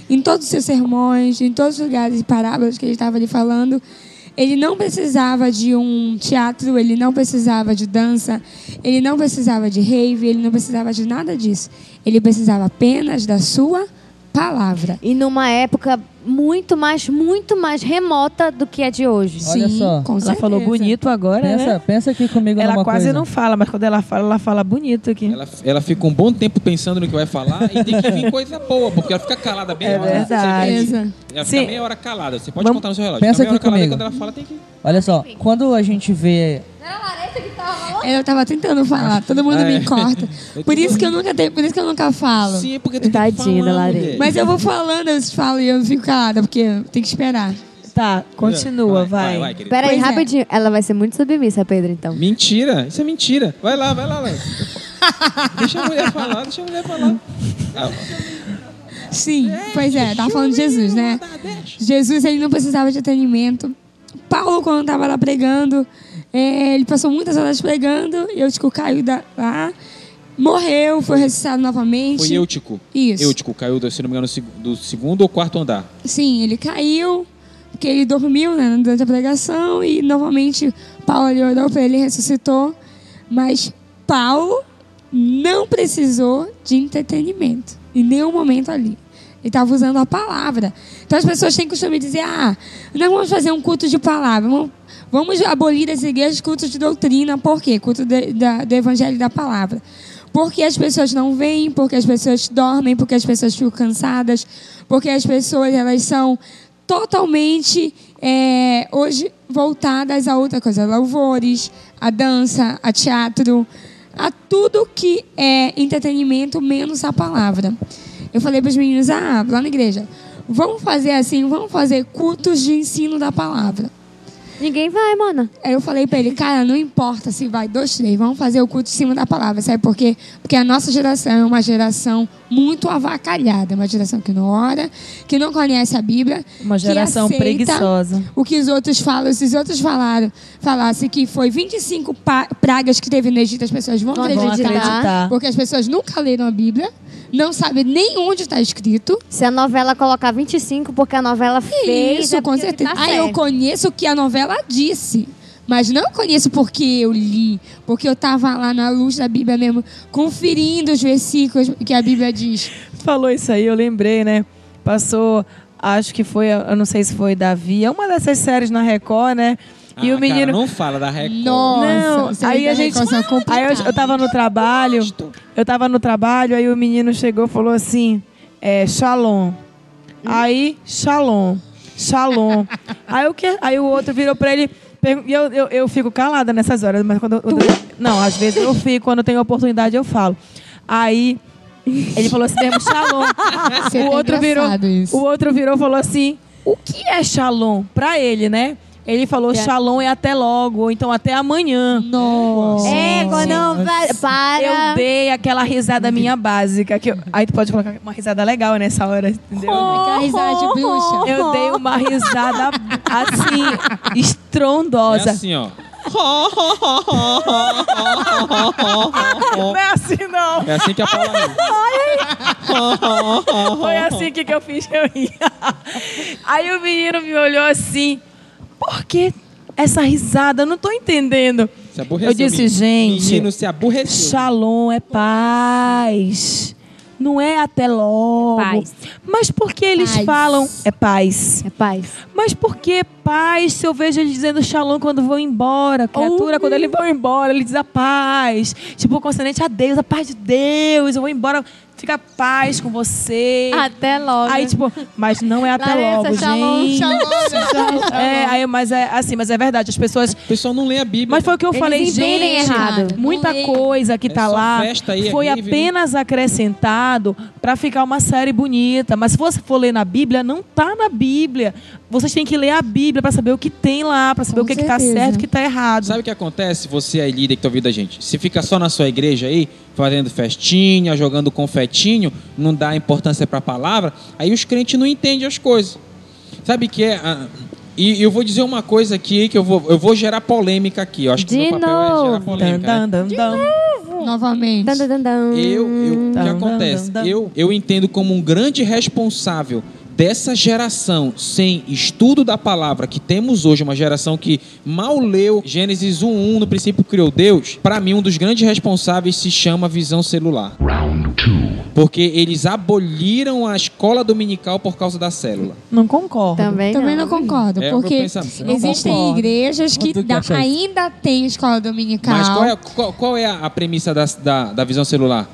[0.08, 3.26] Em todos os seus sermões, em todos os lugares e parábolas que ele estava ali
[3.26, 3.82] falando,
[4.36, 8.40] ele não precisava de um teatro, ele não precisava de dança,
[8.84, 11.70] ele não precisava de rave, ele não precisava de nada disso.
[12.04, 13.86] Ele precisava apenas da sua
[14.32, 14.98] palavra.
[15.02, 19.38] E numa época muito mais, muito mais remota do que a de hoje.
[19.48, 20.02] Olha Sim, só.
[20.02, 20.40] com Ela certeza.
[20.40, 21.82] falou bonito agora, Pensa, né?
[21.86, 23.18] pensa aqui comigo Ela numa quase coisa.
[23.18, 25.32] não fala, mas quando ela fala, ela fala bonito aqui.
[25.32, 28.30] Ela, ela fica um bom tempo pensando no que vai falar e tem que vir
[28.30, 29.88] coisa boa, porque ela fica calada bem.
[29.88, 30.02] É hora.
[30.10, 30.70] Você verdade.
[30.70, 30.96] Beleza.
[31.34, 31.66] Ela fica Sim.
[31.66, 32.38] meia hora calada.
[32.38, 33.20] Você pode Vamos- contar no seu relógio.
[33.26, 33.94] Pensa fica aqui calada e comigo.
[33.94, 34.56] quando ela fala, tem que.
[34.82, 36.60] Olha só, quando a gente vê
[38.04, 39.64] Eu tava tentando falar, todo mundo É.
[39.78, 40.28] me corta.
[40.64, 42.56] Por isso que eu nunca tenho, por isso que eu nunca falo.
[42.58, 43.98] Sim, é porque tem Tadinha Larissa.
[44.04, 44.16] mulher.
[44.18, 47.54] Mas eu vou falando, eu falo e eu fico calada, porque tem que esperar.
[47.94, 49.38] Tá, continua, vai.
[49.38, 49.74] vai querida.
[49.74, 50.10] Pera aí, Pois é.
[50.10, 50.46] rapidinho.
[50.50, 52.14] Ela vai ser muito submissa, Pedro, então.
[52.14, 53.54] Mentira, isso é mentira.
[53.62, 54.34] Vai lá, vai lá, vai.
[55.58, 57.16] deixa a mulher falar, deixa a mulher falar.
[57.74, 57.90] Ah,
[59.10, 61.18] Sim, pois é, tava falando de Jesus, né?
[61.78, 63.74] Jesus, ele não precisava de atendimento.
[64.28, 65.86] Paulo, quando tava lá pregando,
[66.32, 69.72] é, ele passou muitas horas pregando, e eu, tipo, caiu da, lá,
[70.38, 72.18] morreu, foi ressuscitado novamente.
[72.26, 72.80] Foi Eutico.
[72.94, 73.22] Isso.
[73.22, 75.84] Eutico caiu, se não me engano, do seg- do segundo ou quarto andar.
[76.04, 77.26] Sim, ele caiu,
[77.72, 80.72] porque ele dormiu né, durante a pregação e novamente
[81.04, 82.74] Paulo orou para ele e ressuscitou.
[83.30, 83.72] Mas
[84.06, 84.62] Paulo
[85.12, 88.96] não precisou de entretenimento em nenhum momento ali.
[89.42, 90.72] Ele estava usando a palavra.
[91.04, 92.56] Então as pessoas têm costume de dizer: ah,
[92.94, 94.48] nós vamos fazer um culto de palavra.
[94.48, 94.70] Vamos,
[95.10, 97.38] vamos abolir das igrejas cultos de doutrina.
[97.38, 97.78] Por quê?
[97.78, 99.80] Culto de- da- do evangelho da palavra.
[100.36, 104.46] Porque as pessoas não vêm, porque as pessoas dormem, porque as pessoas ficam cansadas,
[104.86, 106.38] porque as pessoas elas são
[106.86, 113.66] totalmente é, hoje voltadas a outra coisa, a louvores, a dança, a teatro,
[114.14, 117.72] a tudo que é entretenimento menos a palavra.
[118.30, 120.06] Eu falei para os meninos, ah, lá na igreja,
[120.46, 123.90] vamos fazer assim, vamos fazer cultos de ensino da palavra.
[124.60, 125.50] Ninguém vai, mana.
[125.62, 128.66] Aí eu falei pra ele, cara, não importa se vai dois, três, vamos fazer o
[128.68, 129.60] culto em cima da palavra.
[129.62, 130.16] Sabe por quê?
[130.42, 134.88] Porque a nossa geração é uma geração muito avacalhada, uma geração que não ora,
[135.26, 136.44] que não conhece a Bíblia.
[136.60, 138.22] Uma geração preguiçosa.
[138.34, 140.30] O que os outros falam, se os outros falaram,
[140.60, 144.68] falassem que foi 25 pa- pragas que teve no Egito, as pessoas vão Vão acreditar.
[144.68, 145.28] acreditar.
[145.28, 146.90] Porque as pessoas nunca leram a Bíblia,
[147.32, 149.18] não sabem nem onde está escrito.
[149.28, 152.26] Se a novela colocar 25, porque a novela fez.
[152.26, 152.94] Isso, é com porque certeza.
[152.94, 155.28] Tá ah, eu conheço o que a novela disse.
[155.66, 159.84] Mas não conheço porque eu li, porque eu tava lá na luz da Bíblia mesmo,
[160.12, 162.70] conferindo os versículos que a Bíblia diz.
[163.02, 164.46] Falou isso aí, eu lembrei, né?
[164.84, 165.44] Passou,
[165.76, 169.36] acho que foi, eu não sei se foi Davi, é uma dessas séries na Record,
[169.36, 169.58] né?
[170.02, 170.40] E Ah, o menino.
[170.46, 171.44] Cara, não fala da Record.
[171.44, 172.94] Nossa, Não, aí a gente.
[172.94, 173.06] São
[173.46, 175.02] Aí eu, eu tava no trabalho,
[175.56, 178.22] eu tava no trabalho, aí o menino chegou e falou assim:
[178.60, 179.52] é, Shalom.
[180.24, 181.56] Aí, Shalom.
[181.96, 182.66] Shalom.
[183.08, 184.70] aí, o que, aí o outro virou pra ele.
[185.26, 187.36] E eu, eu, eu fico calada nessas horas, mas quando.
[187.36, 187.58] eu-
[187.98, 190.36] não, às vezes eu fico, quando eu tenho oportunidade eu falo.
[190.86, 191.38] Aí.
[191.86, 193.24] Ele falou assim mesmo, Shalom.
[193.84, 195.16] Você o tá outro virou, isso.
[195.16, 198.76] o outro virou e falou assim: "O que é Shalom?" Pra ele, né?
[199.06, 202.00] Ele falou: "Shalom é até logo, ou então até amanhã".
[202.04, 202.88] Nossa.
[202.88, 204.62] É, quando não vai- para.
[204.90, 206.98] Eu dei aquela risada minha básica.
[206.98, 209.70] Que eu- aí tu pode colocar uma risada legal nessa hora, entendeu?
[209.72, 211.30] Aquela risada de bruxa.
[211.30, 212.70] Eu dei uma risada
[213.10, 213.64] assim,
[214.14, 215.30] É estrondosa.
[215.30, 215.68] assim, ó.
[219.56, 220.62] Não é assim, não.
[220.66, 221.54] É assim que a Paula ri.
[223.80, 225.32] Foi assim que, que eu fiz eu rir.
[226.44, 228.20] Aí o menino me olhou assim.
[228.78, 229.32] Por que
[229.76, 230.62] essa risada?
[230.62, 231.68] Eu não tô entendendo.
[231.94, 232.30] Se aborreceu.
[232.30, 232.76] Eu disse, menino.
[233.18, 234.30] gente, Menino se aborreceu.
[234.30, 236.74] Shalom é paz.
[237.18, 238.56] Não é até logo.
[238.58, 238.94] Paz.
[239.26, 240.24] Mas por que eles Paz.
[240.26, 241.64] falam é paz?
[241.64, 242.12] É paz.
[242.34, 246.06] Mas por que paz se eu vejo eles dizendo shalom quando vão embora?
[246.06, 248.76] Criatura, quando eles vão embora, ele diz a paz.
[248.98, 251.16] Tipo, consonante a Deus, a paz de Deus.
[251.16, 251.64] Eu vou embora,
[251.96, 253.70] fica a paz com você.
[253.74, 254.52] Até logo.
[254.52, 256.98] Aí, tipo, mas não é até Larissa, logo, shalom, gente.
[256.98, 259.90] Shalom, É, aí, mas é assim, mas é verdade.
[259.90, 260.32] As pessoas.
[260.32, 261.28] O pessoal não lê a Bíblia.
[261.30, 262.70] Mas foi o que eu Eles falei, gente.
[262.70, 263.14] errado.
[263.18, 268.20] Muita coisa que É tá lá aí, é foi rave, apenas acrescentado pra ficar uma
[268.20, 269.16] série bonita.
[269.16, 271.74] Mas se você for ler na Bíblia, não tá na Bíblia.
[272.08, 274.64] Vocês têm que ler a Bíblia pra saber o que tem lá, pra saber Com
[274.64, 276.04] o que, que tá certo e o que tá errado.
[276.04, 276.86] Sabe o que acontece?
[276.86, 278.24] Você aí, líder que tá ouvindo a gente.
[278.24, 281.50] Se fica só na sua igreja aí, fazendo festinha, jogando
[281.86, 285.98] confetinho, não dá importância pra palavra, aí os crentes não entendem as coisas.
[286.64, 287.16] Sabe que é.
[287.22, 287.46] ah,
[287.96, 291.24] e eu vou dizer uma coisa aqui que eu vou, eu vou gerar polêmica aqui.
[291.26, 292.32] Eu acho que De meu papel é gerar novo.
[292.32, 292.86] Dan, polêmica.
[292.86, 293.06] dan, né?
[293.06, 294.26] dan, dan.
[294.26, 294.84] Novamente.
[294.84, 295.30] Dan, dan, dan, dan.
[295.56, 297.10] Eu, eu, o que Dan, acontece?
[297.10, 297.28] dan, dan.
[297.28, 299.82] Eu, eu entendo como um grande responsável
[300.16, 306.22] dessa geração sem estudo da palavra que temos hoje, uma geração que mal leu Gênesis
[306.22, 307.78] 1:1, no princípio criou Deus.
[307.82, 311.76] Para mim, um dos grandes responsáveis se chama visão celular, Round two.
[311.94, 315.76] porque eles aboliram a escola dominical por causa da célula.
[315.90, 316.56] Não concordo.
[316.56, 317.26] Também, Também não.
[317.26, 319.38] não concordo, É porque existem concordo.
[319.38, 320.52] igrejas que isso?
[320.54, 322.34] ainda tem escola dominical.
[322.34, 325.48] Mas qual é, qual, qual é a, a premissa da, da, da visão celular?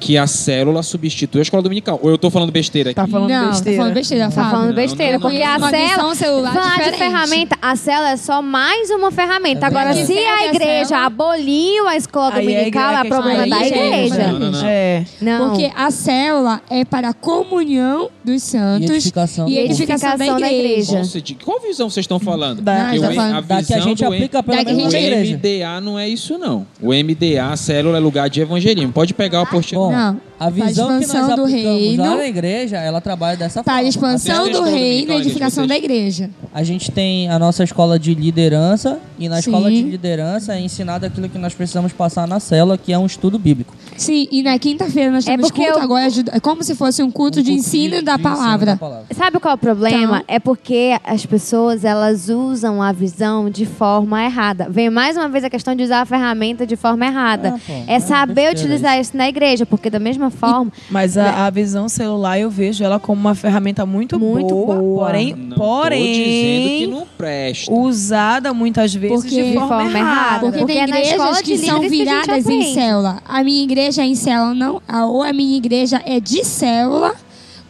[0.00, 1.98] Que a célula substitui a escola dominical.
[2.02, 2.96] Ou eu tô falando besteira aqui?
[2.96, 3.76] Tá falando não, besteira.
[3.78, 5.30] tá falando besteira, Tá falando Não, besteira, não, não.
[5.30, 6.14] porque a visão célula.
[6.14, 6.98] celular falar de diferente.
[6.98, 9.64] ferramenta, a célula é só mais uma ferramenta.
[9.64, 13.46] É Agora, se a a igreja aboliu a escola Aí é dominical, igreja- é problema
[13.46, 13.84] da é igreja.
[13.84, 14.32] igreja.
[14.32, 14.66] Não, não, não.
[14.66, 15.04] É.
[15.22, 15.48] Não.
[15.50, 19.48] Porque a célula é para a comunhão dos santos E edificação.
[19.48, 20.98] e edificação, da da igreja.
[20.98, 21.36] igreja.
[21.44, 22.60] Qual, visão vocês estão falando?
[22.60, 24.70] Da- tá o- falando a Da que a visão gente do aplica pela Da que
[24.70, 25.36] a mesma O igreja.
[25.36, 26.66] MDA não é isso, não.
[26.80, 28.92] O MDA, a célula, é lugar de evangelismo.
[28.92, 29.83] Pode pegar o apostila.
[29.90, 32.02] Não, a visão que nós expansão do aplicamos reino.
[32.02, 33.82] lá na igreja, ela trabalha dessa a forma.
[33.82, 36.30] expansão Vocês do reino e gente, edificação da igreja.
[36.52, 39.50] A gente tem a nossa escola de liderança e na Sim.
[39.50, 43.06] escola de liderança é ensinado aquilo que nós precisamos passar na célula, que é um
[43.06, 43.74] estudo bíblico.
[43.96, 46.74] Sim, e na quinta-feira nós É temos porque culto eu- agora, de- é como se
[46.74, 48.66] fosse um culto Um de culto ensino da de palavra.
[48.66, 49.06] da palavra.
[49.14, 50.16] Sabe qual é o problema?
[50.18, 50.24] Então.
[50.28, 54.66] É porque as pessoas elas usam a visão de forma errada.
[54.70, 57.54] Vem mais uma vez a questão de usar a ferramenta de forma errada.
[57.56, 61.46] Ah, pô, é é saber utilizar isso na igreja, porque da mesma forma, Mas a,
[61.46, 65.06] a visão celular eu vejo ela como uma ferramenta muito, Muito boa, boa.
[65.06, 67.72] porém, Não tô dizendo que porém não presta.
[67.72, 70.10] usada muitas vezes Porque- de forma, forma errada.
[70.14, 70.40] errada.
[70.40, 73.18] Porque, Porque tem é igrejas de que são viradas em célula.
[73.26, 74.80] A minha igreja é em célula, não.
[74.88, 77.14] a- Ou a minha igreja é de célula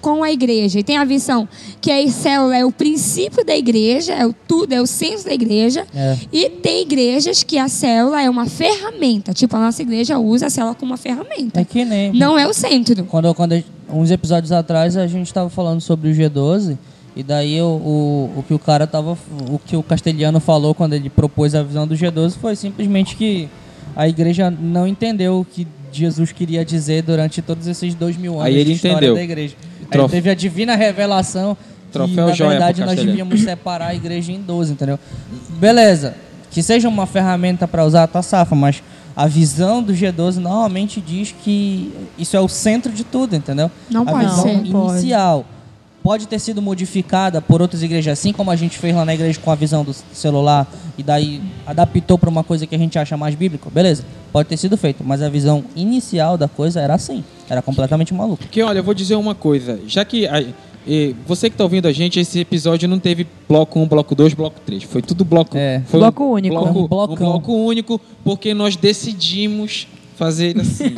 [0.00, 0.78] com a igreja.
[0.80, 1.48] E tem a visão
[1.80, 5.32] que a célula é o princípio da igreja, é o tudo, é o centro da
[5.32, 5.86] igreja.
[5.94, 6.16] É.
[6.30, 9.32] E tem igrejas que a célula é uma ferramenta.
[9.32, 11.58] Tipo, a nossa igreja usa a célula como uma ferramenta.
[11.60, 12.12] É que nem.
[12.12, 13.02] Não é o centro.
[13.04, 16.76] Quando, quando uns episódios atrás a gente estava falando sobre o G12
[17.16, 19.16] e daí o, o, o que o cara tava
[19.50, 23.48] o que o Castelhano falou quando ele propôs a visão do G12 foi simplesmente que
[23.94, 25.64] a igreja não entendeu o que
[25.98, 29.14] Jesus queria dizer durante todos esses dois mil anos Aí ele de história entendeu.
[29.14, 29.54] da igreja.
[29.82, 31.56] Aí Trof- teve a divina revelação
[31.92, 34.98] Troféu que, na verdade nós devíamos separar a igreja em 12, entendeu?
[35.50, 36.14] Beleza,
[36.50, 38.82] que seja uma ferramenta para usar, tá safa, mas
[39.16, 43.70] a visão do G12 normalmente diz que isso é o centro de tudo, entendeu?
[43.88, 44.54] Não a pode visão ser.
[44.62, 45.00] Não pode.
[46.04, 49.40] Pode ter sido modificada por outras igrejas, assim como a gente fez lá na igreja
[49.42, 53.16] com a visão do celular e daí adaptou para uma coisa que a gente acha
[53.16, 54.04] mais bíblico, beleza?
[54.30, 58.44] Pode ter sido feito, mas a visão inicial da coisa era assim, era completamente maluca.
[58.44, 59.80] Porque, olha, eu vou dizer uma coisa.
[59.86, 60.44] Já que a-
[60.86, 64.34] eh, você que está ouvindo a gente, esse episódio não teve bloco 1, bloco 2,
[64.34, 64.82] bloco 3.
[64.82, 65.56] Foi tudo bloco...
[65.56, 65.80] É.
[65.86, 66.54] Foi Bloco único.
[66.54, 69.86] Bloco, Um um bloco único, porque nós decidimos
[70.16, 70.94] fazer assim.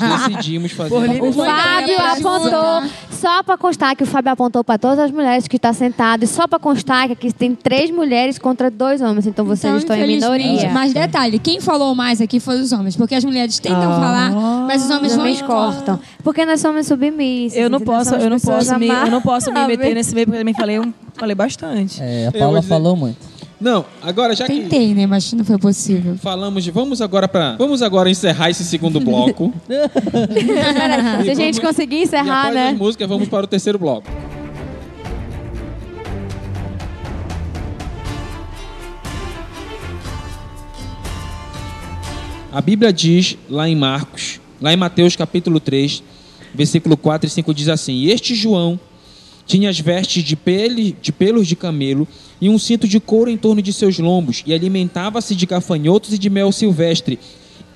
[0.00, 4.98] nós decidimos fazer O Fábio apontou, só pra constar que o Fábio apontou pra todas
[4.98, 8.70] as mulheres que estão sentadas, e só pra constar que aqui tem três mulheres contra
[8.70, 10.70] dois homens, então vocês Então, estão em minoria.
[10.70, 14.00] Mas detalhe, quem falou mais aqui foram os homens, porque as mulheres tentam Ah.
[14.00, 14.30] falar,
[14.66, 16.00] mas os homens Os não homens cortam.
[16.22, 17.58] Porque nós somos submissos.
[17.58, 20.36] Eu não posso, eu não posso me, eu não posso me meter nesse meio porque
[20.38, 22.00] eu também falei, um- falei bastante.
[22.02, 23.29] É, a Paula falou muito.
[23.60, 25.06] Não, agora já que Tentei, né?
[25.06, 26.16] Mas não foi possível.
[26.16, 26.70] falamos de...
[26.70, 27.56] Vamos agora para...
[27.56, 29.52] Vamos agora encerrar esse segundo bloco.
[31.24, 32.68] Se a gente vamos- conseguir e encerrar, após né?
[32.70, 34.08] as músicas, vamos para o terceiro bloco.
[42.52, 46.02] A Bíblia diz lá em Marcos, lá em Mateus capítulo 3,
[46.54, 48.78] versículo 4 e 5 diz assim: "E Este João
[49.46, 52.06] tinha as vestes de, pele, de pelos de camelo
[52.40, 56.18] e um cinto de couro em torno de seus lombos, e alimentava-se de gafanhotos e
[56.18, 57.18] de mel silvestre.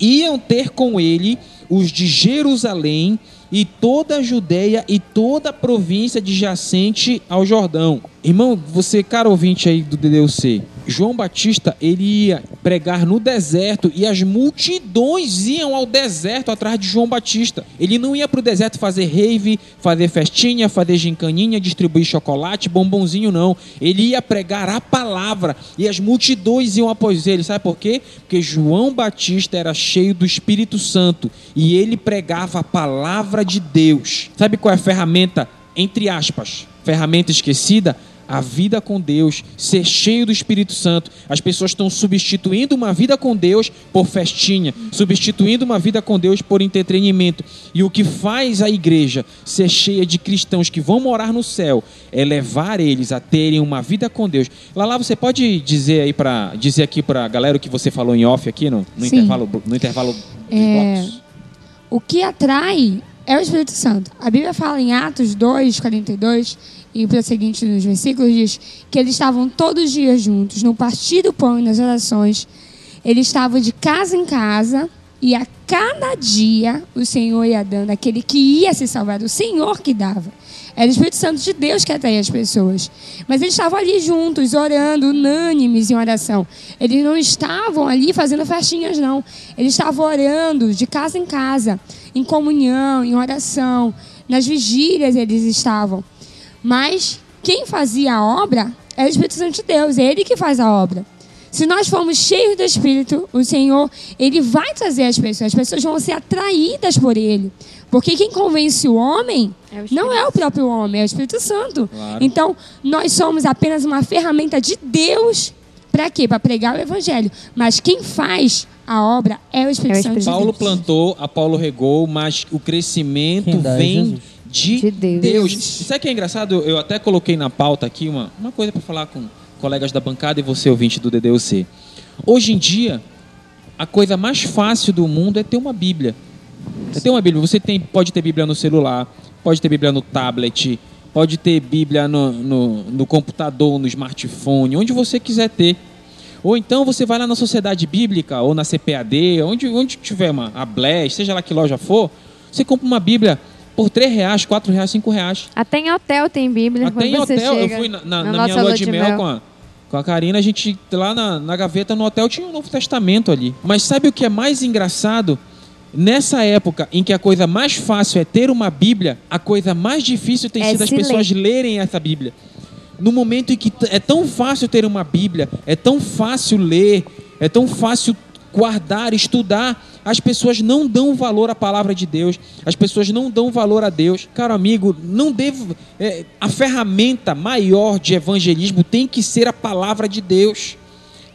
[0.00, 1.38] Iam ter com ele
[1.68, 3.18] os de Jerusalém
[3.50, 8.00] e toda a Judéia e toda a província adjacente ao Jordão.
[8.24, 14.06] Irmão, você, cara ouvinte aí do DDUC, João Batista, ele ia pregar no deserto e
[14.06, 17.66] as multidões iam ao deserto atrás de João Batista.
[17.78, 23.30] Ele não ia para o deserto fazer rave, fazer festinha, fazer gincaninha, distribuir chocolate, bombonzinho,
[23.30, 23.54] não.
[23.78, 27.44] Ele ia pregar a palavra e as multidões iam após ele.
[27.44, 28.00] Sabe por quê?
[28.20, 34.30] Porque João Batista era cheio do Espírito Santo e ele pregava a palavra de Deus.
[34.34, 35.46] Sabe qual é a ferramenta,
[35.76, 37.94] entre aspas, ferramenta esquecida?
[38.26, 41.10] A vida com Deus, ser cheio do Espírito Santo.
[41.28, 46.40] As pessoas estão substituindo uma vida com Deus por festinha, substituindo uma vida com Deus
[46.42, 47.44] por entretenimento.
[47.74, 51.82] E o que faz a igreja ser cheia de cristãos que vão morar no céu
[52.10, 54.48] é levar eles a terem uma vida com Deus.
[54.74, 58.14] Lala, você pode dizer aí para dizer aqui para a galera o que você falou
[58.14, 61.22] em off aqui no, no intervalo no intervalo dos É, blocos?
[61.90, 64.10] O que atrai é o Espírito Santo.
[64.20, 66.58] A Bíblia fala em Atos 2, 42
[66.94, 68.60] e para seguinte nos versículos diz
[68.90, 72.46] que eles estavam todos os dias juntos, no partir do pão e nas orações.
[73.04, 74.88] Eles estavam de casa em casa
[75.20, 79.80] e a cada dia o Senhor ia dando aquele que ia se salvar, o Senhor
[79.80, 80.30] que dava.
[80.76, 82.90] Era o Espírito Santo de Deus que atraía as pessoas.
[83.28, 86.46] Mas eles estavam ali juntos, orando, unânimes em oração.
[86.80, 89.24] Eles não estavam ali fazendo festinhas, não.
[89.56, 91.78] Eles estavam orando de casa em casa,
[92.14, 93.94] em comunhão, em oração.
[94.28, 96.02] Nas vigílias eles estavam.
[96.62, 100.60] Mas quem fazia a obra é o Espírito Santo de Deus, é Ele que faz
[100.60, 101.04] a obra.
[101.50, 103.88] Se nós formos cheios do Espírito, o Senhor,
[104.18, 105.52] Ele vai trazer as pessoas.
[105.52, 107.52] As pessoas vão ser atraídas por Ele.
[107.92, 111.38] Porque quem convence o homem É o não é o próprio homem, é o Espírito
[111.38, 111.86] Santo.
[111.86, 112.24] Claro.
[112.24, 115.54] Então, nós somos apenas uma ferramenta de Deus
[115.94, 116.26] para quê?
[116.26, 117.30] Para pregar o Evangelho.
[117.54, 120.58] Mas quem faz a obra é o Espírito É o Santo de Espírito Paulo Deus.
[120.58, 125.22] plantou, Apolo regou, mas o crescimento é vem de, De Deus.
[125.22, 125.64] Deus.
[125.64, 126.56] Sabe o que é engraçado?
[126.62, 129.22] Eu até coloquei na pauta aqui uma, uma coisa para falar com
[129.60, 131.64] colegas da bancada e você, ouvinte do DDUC.
[132.26, 133.00] Hoje em dia,
[133.78, 136.12] a coisa mais fácil do mundo é ter uma Bíblia.
[136.92, 137.40] É ter uma Bíblia.
[137.40, 139.06] Você tem, pode ter Bíblia no celular,
[139.44, 140.76] pode ter Bíblia no tablet,
[141.14, 145.76] pode ter Bíblia no, no, no computador, no smartphone, onde você quiser ter.
[146.42, 150.52] Ou então você vai lá na Sociedade Bíblica ou na CPAD, onde, onde tiver uma
[150.54, 152.10] a Bless, seja lá que loja for,
[152.52, 153.38] você compra uma Bíblia
[153.74, 155.48] por 3 reais, 4 reais, 5 reais.
[155.56, 156.88] Até em hotel tem Bíblia.
[156.88, 159.16] Até em hotel, eu fui na, na- na na minha lua de mel, mel.
[159.16, 159.40] Com, a,
[159.90, 163.32] com a Karina, a gente lá na, na gaveta no hotel tinha um Novo Testamento
[163.32, 163.54] ali.
[163.64, 165.38] Mas sabe o que é mais engraçado?
[165.94, 170.02] Nessa época em que a coisa mais fácil é ter uma Bíblia, a coisa mais
[170.02, 172.32] difícil tem É sido as pessoas lerem essa Bíblia.
[172.98, 177.04] No momento em que é tão fácil ter uma Bíblia, é tão fácil ler,
[177.38, 178.16] é tão fácil
[178.52, 183.50] guardar, estudar, as pessoas não dão valor à palavra de Deus, as pessoas não dão
[183.50, 184.28] valor a Deus.
[184.34, 185.76] Caro amigo, não devo.
[185.98, 190.76] é, a ferramenta maior de evangelismo tem que ser a palavra de Deus.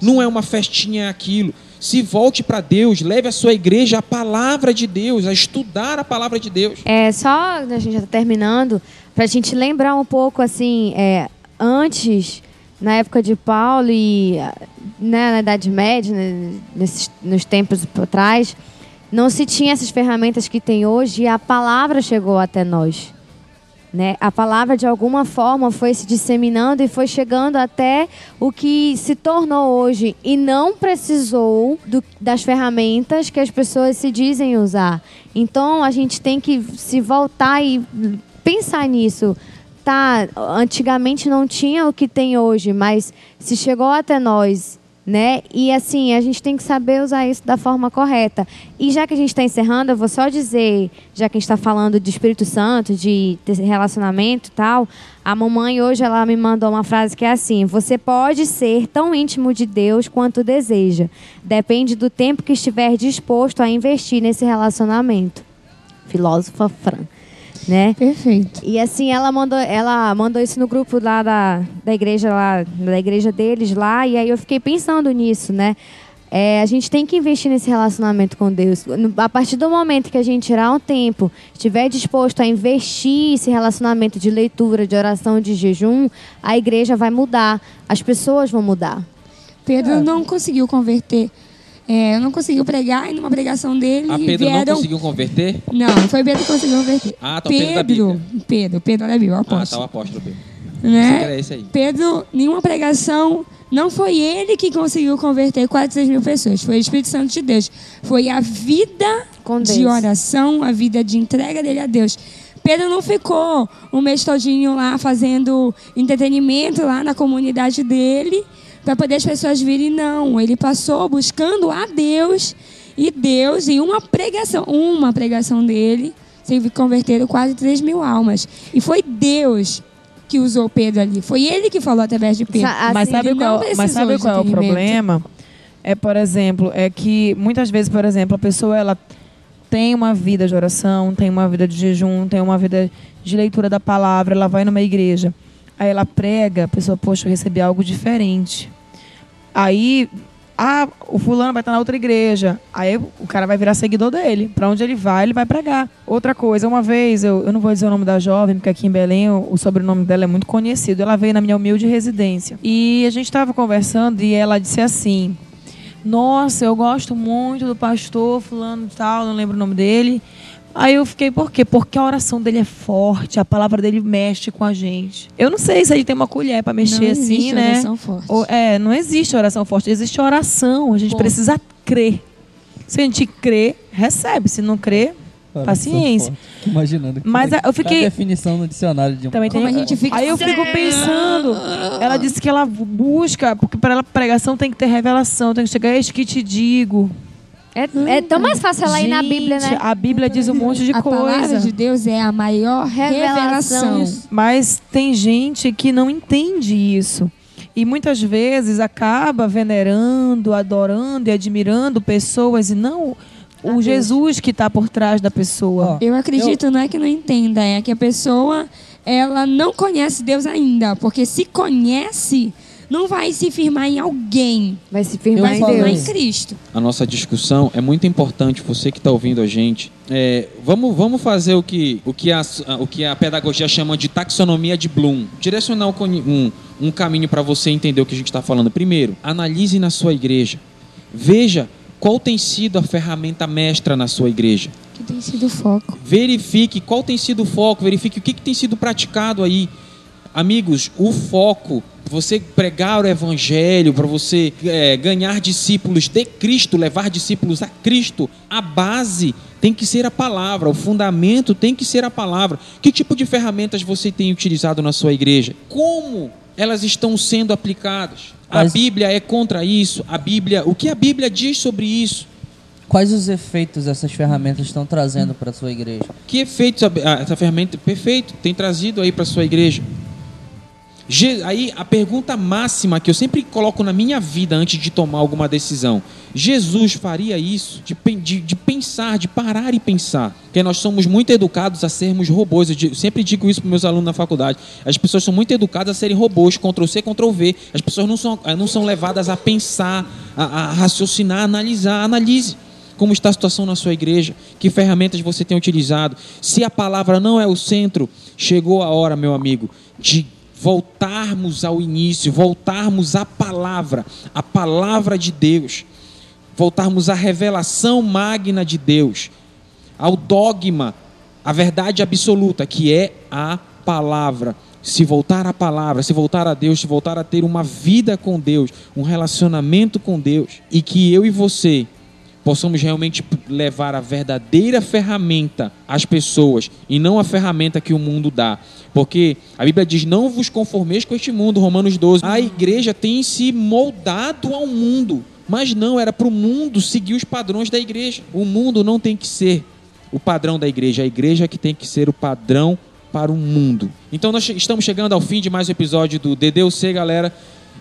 [0.01, 1.53] Não é uma festinha aquilo.
[1.79, 6.03] Se volte para Deus, leve a sua igreja a palavra de Deus, a estudar a
[6.03, 6.79] palavra de Deus.
[6.83, 8.81] É só, a gente já está terminando,
[9.15, 12.43] para a gente lembrar um pouco assim, é, antes,
[12.81, 14.37] na época de Paulo e
[14.99, 18.55] né, na Idade Média, né, nesses, nos tempos por trás,
[19.11, 23.13] não se tinha essas ferramentas que tem hoje e a palavra chegou até nós.
[23.91, 24.15] Né?
[24.21, 28.07] A palavra, de alguma forma, foi se disseminando e foi chegando até
[28.39, 30.15] o que se tornou hoje.
[30.23, 35.01] E não precisou do- das ferramentas que as pessoas se dizem usar.
[35.33, 37.83] Então, a gente tem que se voltar e
[38.43, 39.35] pensar nisso.
[39.83, 44.78] Tá, antigamente não tinha o que tem hoje, mas se chegou até nós,
[45.09, 45.41] né?
[45.51, 48.47] E assim, a gente tem que saber usar isso da forma correta.
[48.79, 51.45] E já que a gente está encerrando, eu vou só dizer, já que a gente
[51.45, 54.87] está falando de Espírito Santo, de relacionamento e tal,
[55.25, 59.13] a mamãe hoje ela me mandou uma frase que é assim: você pode ser tão
[59.13, 61.09] íntimo de Deus quanto deseja.
[61.43, 65.43] Depende do tempo que estiver disposto a investir nesse relacionamento.
[66.07, 67.05] Filósofa Fran.
[67.69, 67.93] Né?
[67.93, 68.61] Perfeito.
[68.63, 72.99] E assim, ela mandou, ela mandou isso no grupo lá da, da igreja lá, da
[72.99, 75.75] igreja deles lá, e aí eu fiquei pensando nisso, né?
[76.31, 78.85] É, a gente tem que investir nesse relacionamento com Deus.
[79.17, 83.49] A partir do momento que a gente tirar um tempo, estiver disposto a investir esse
[83.49, 86.07] relacionamento de leitura, de oração, de jejum,
[86.41, 89.03] a igreja vai mudar, as pessoas vão mudar.
[89.65, 91.31] Pedro não conseguiu converter.
[91.91, 94.75] É, não conseguiu pregar e numa pregação dele A Pedro não vieram...
[94.75, 95.55] conseguiu converter?
[95.73, 97.15] Não, não foi Pedro que conseguiu converter.
[97.19, 99.83] Ah, tá, Pedro Pedro, Pedro, Pedro da Bíblia, o Ah, tá, o apóstolo.
[99.85, 100.39] apóstolo Pedro.
[100.83, 101.41] né?
[101.49, 101.63] Era.
[101.71, 107.07] Pedro, nenhuma pregação, não foi ele que conseguiu converter 4, mil pessoas, foi o Espírito
[107.07, 107.71] Santo de Deus.
[108.03, 112.19] Foi a vida Com de oração, a vida de entrega dele a Deus.
[112.63, 118.43] Pedro não ficou um mês todinho lá fazendo entretenimento lá na comunidade dele
[118.89, 120.41] para poder as pessoas virem, não.
[120.41, 122.55] Ele passou buscando a Deus
[122.97, 126.11] e Deus, em uma pregação, uma pregação dele,
[126.43, 128.47] teve converteram quase 3 mil almas.
[128.73, 129.83] E foi Deus
[130.27, 131.21] que usou Pedro ali.
[131.21, 132.61] Foi ele que falou através de Pedro.
[132.67, 135.23] Sa- mas assim, sabe qual, mas sabe qual é o problema?
[135.83, 138.97] É, por exemplo, é que muitas vezes, por exemplo, a pessoa ela
[139.69, 142.89] tem uma vida de oração, tem uma vida de jejum, tem uma vida
[143.23, 145.31] de leitura da palavra, ela vai numa igreja,
[145.77, 148.67] aí ela prega, a pessoa, poxa, eu recebi algo diferente.
[149.53, 150.09] Aí,
[150.61, 152.59] ah, o fulano vai estar na outra igreja.
[152.73, 154.51] Aí o cara vai virar seguidor dele.
[154.53, 155.89] Pra onde ele vai, ele vai pregar.
[156.05, 158.85] Outra coisa, uma vez, eu, eu não vou dizer o nome da jovem, porque aqui
[158.85, 161.01] em Belém o, o sobrenome dela é muito conhecido.
[161.01, 162.59] Ela veio na minha humilde residência.
[162.61, 165.37] E a gente estava conversando e ela disse assim:
[166.03, 170.21] Nossa, eu gosto muito do pastor fulano tal, não lembro o nome dele.
[170.73, 171.65] Aí eu fiquei, por quê?
[171.65, 175.27] Porque a oração dele é forte, a palavra dele mexe com a gente.
[175.37, 177.71] Eu não sei se ele tem uma colher para mexer não assim, existe né?
[177.71, 178.25] oração forte.
[178.29, 180.93] Ou- é, não existe oração forte, existe oração.
[180.93, 181.19] A gente Ponto.
[181.21, 182.21] precisa crer.
[182.87, 184.47] Se a gente crê, recebe.
[184.47, 185.11] Se não crê,
[185.65, 186.33] paciência.
[186.65, 187.21] Imaginando.
[187.25, 189.31] Mas Cadê eu fiquei- a definição no dicionário de um.
[189.31, 189.75] Também Como tem.
[189.75, 191.55] a gente fica- Aí eu fico pensando.
[191.99, 195.69] Ela disse que ela busca, porque para ela pregação tem que ter revelação, tem que
[195.69, 197.09] chegar, eis que te digo.
[197.75, 199.77] É, é tão mais fácil ela ir na Bíblia, né?
[199.79, 201.59] A Bíblia diz um monte de a palavra coisa.
[201.59, 203.99] de Deus é a maior Revelação.
[203.99, 204.27] revelação.
[204.29, 207.31] Mas tem gente que não entende isso.
[207.75, 213.15] E muitas vezes acaba venerando, adorando e admirando pessoas e não
[213.63, 215.97] o Jesus que está por trás da pessoa.
[216.01, 218.67] Eu acredito, não é que não entenda, é que a pessoa
[219.05, 222.53] ela não conhece Deus ainda, porque se conhece,
[222.89, 225.87] não vai se firmar em alguém, Vai se firmar em Deus.
[225.87, 226.55] em Cristo.
[226.73, 228.61] a nossa discussão é muito importante.
[228.67, 232.41] Você que está ouvindo a gente, é, vamos, vamos fazer o que, o, que a,
[232.79, 235.25] o que a pedagogia chama de taxonomia de Bloom.
[235.39, 238.71] Direcionar um, um, um caminho para você entender o que a gente está falando.
[238.71, 240.59] Primeiro, analise na sua igreja.
[241.13, 241.69] Veja
[241.99, 244.71] qual tem sido a ferramenta mestra na sua igreja.
[244.95, 245.97] Que tem sido o foco.
[246.03, 249.69] Verifique qual tem sido o foco, verifique o que, que tem sido praticado aí.
[250.33, 257.09] Amigos, o foco, você pregar o evangelho, para você é, ganhar discípulos de Cristo, levar
[257.09, 262.03] discípulos a Cristo, a base tem que ser a palavra, o fundamento tem que ser
[262.03, 262.57] a palavra.
[262.81, 265.53] Que tipo de ferramentas você tem utilizado na sua igreja?
[265.67, 268.33] Como elas estão sendo aplicadas?
[268.49, 270.03] A Mas- Bíblia é contra isso?
[270.07, 272.27] A Bíblia, o que a Bíblia diz sobre isso?
[272.87, 276.05] Quais os efeitos essas ferramentas estão trazendo para sua igreja?
[276.25, 279.83] Que efeitos a- a- essa ferramenta perfeito tem trazido aí para sua igreja?
[281.43, 285.47] Aí a pergunta máxima que eu sempre coloco na minha vida antes de tomar alguma
[285.47, 286.03] decisão:
[286.35, 287.81] Jesus faria isso?
[287.83, 290.37] De, de- de pensar, de parar e pensar.
[290.43, 292.69] Porque nós somos muito educados a sermos robôs.
[292.69, 294.59] Eu di- sempre digo isso para meus alunos na faculdade.
[294.85, 297.55] As pessoas são muito educadas a serem robôs, Ctrl C, Ctrl V.
[297.73, 300.05] As pessoas não são, eh, não são levadas a pensar,
[300.37, 302.03] a, a raciocinar, a analisar.
[302.03, 302.55] Analise
[302.97, 306.17] como está a situação na sua igreja, que ferramentas você tem utilizado.
[306.41, 310.25] Se a palavra não é o centro, chegou a hora, meu amigo, de
[310.59, 315.85] voltarmos ao início, voltarmos à palavra, a palavra de Deus,
[316.55, 319.31] voltarmos à revelação magna de Deus,
[319.97, 320.93] ao dogma,
[321.45, 326.81] a verdade absoluta, que é a palavra, se voltar à palavra, se voltar a Deus,
[326.81, 331.25] se voltar a ter uma vida com Deus, um relacionamento com Deus, e que eu
[331.25, 331.87] e você
[332.49, 338.31] possamos realmente levar a verdadeira ferramenta às pessoas e não a ferramenta que o mundo
[338.31, 338.57] dá.
[338.91, 342.25] Porque a Bíblia diz: não vos conformeis com este mundo, Romanos 12.
[342.25, 347.23] A igreja tem se moldado ao mundo, mas não, era para o mundo seguir os
[347.23, 348.23] padrões da igreja.
[348.33, 349.63] O mundo não tem que ser
[350.11, 352.75] o padrão da igreja, a igreja é que tem que ser o padrão
[353.13, 353.91] para o mundo.
[354.11, 357.31] Então nós estamos chegando ao fim de mais um episódio do DDUC, galera.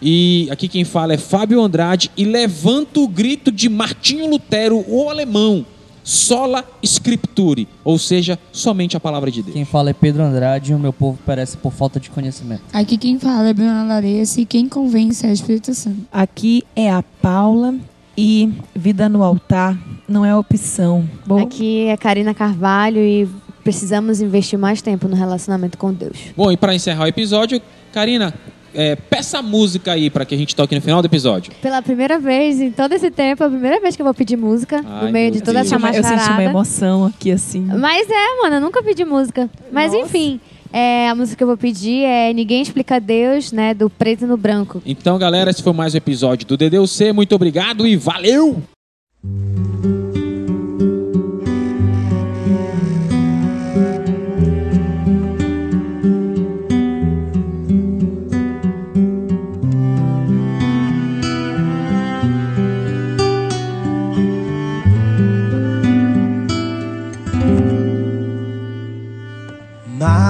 [0.01, 5.09] E aqui quem fala é Fábio Andrade e levanta o grito de Martinho Lutero, o
[5.09, 5.65] alemão,
[6.05, 9.55] sola scripture, ou seja, somente a palavra de Deus.
[9.55, 12.63] Quem fala é Pedro Andrade e o meu povo perece por falta de conhecimento.
[12.73, 15.99] Aqui quem fala é Bruna Larissa e quem convence é o Espírito Santo.
[16.11, 17.75] Aqui é a Paula
[18.17, 19.79] e vida no altar
[20.09, 21.09] não é opção.
[21.27, 23.29] Bom, Aqui é Karina Carvalho e
[23.63, 26.17] precisamos investir mais tempo no relacionamento com Deus.
[26.35, 27.61] Bom, e para encerrar o episódio,
[27.93, 28.33] Karina,
[28.75, 31.53] é, peça a música aí para que a gente toque no final do episódio.
[31.63, 34.37] Pela primeira vez em todo esse tempo, é a primeira vez que eu vou pedir
[34.37, 35.73] música Ai, no meio de toda Deus.
[35.73, 36.43] essa eu senti uma macharada.
[36.45, 37.61] emoção aqui assim.
[37.61, 39.49] Mas é, mano, eu nunca pedi música.
[39.73, 40.05] Mas Nossa.
[40.05, 40.41] enfim,
[40.73, 43.75] é, a música que eu vou pedir é Ninguém Explica Deus, né?
[43.75, 44.83] Do Preto no Branco.
[44.85, 47.13] Então, galera, esse foi mais um episódio do DDUC.
[47.13, 48.63] Muito obrigado e valeu!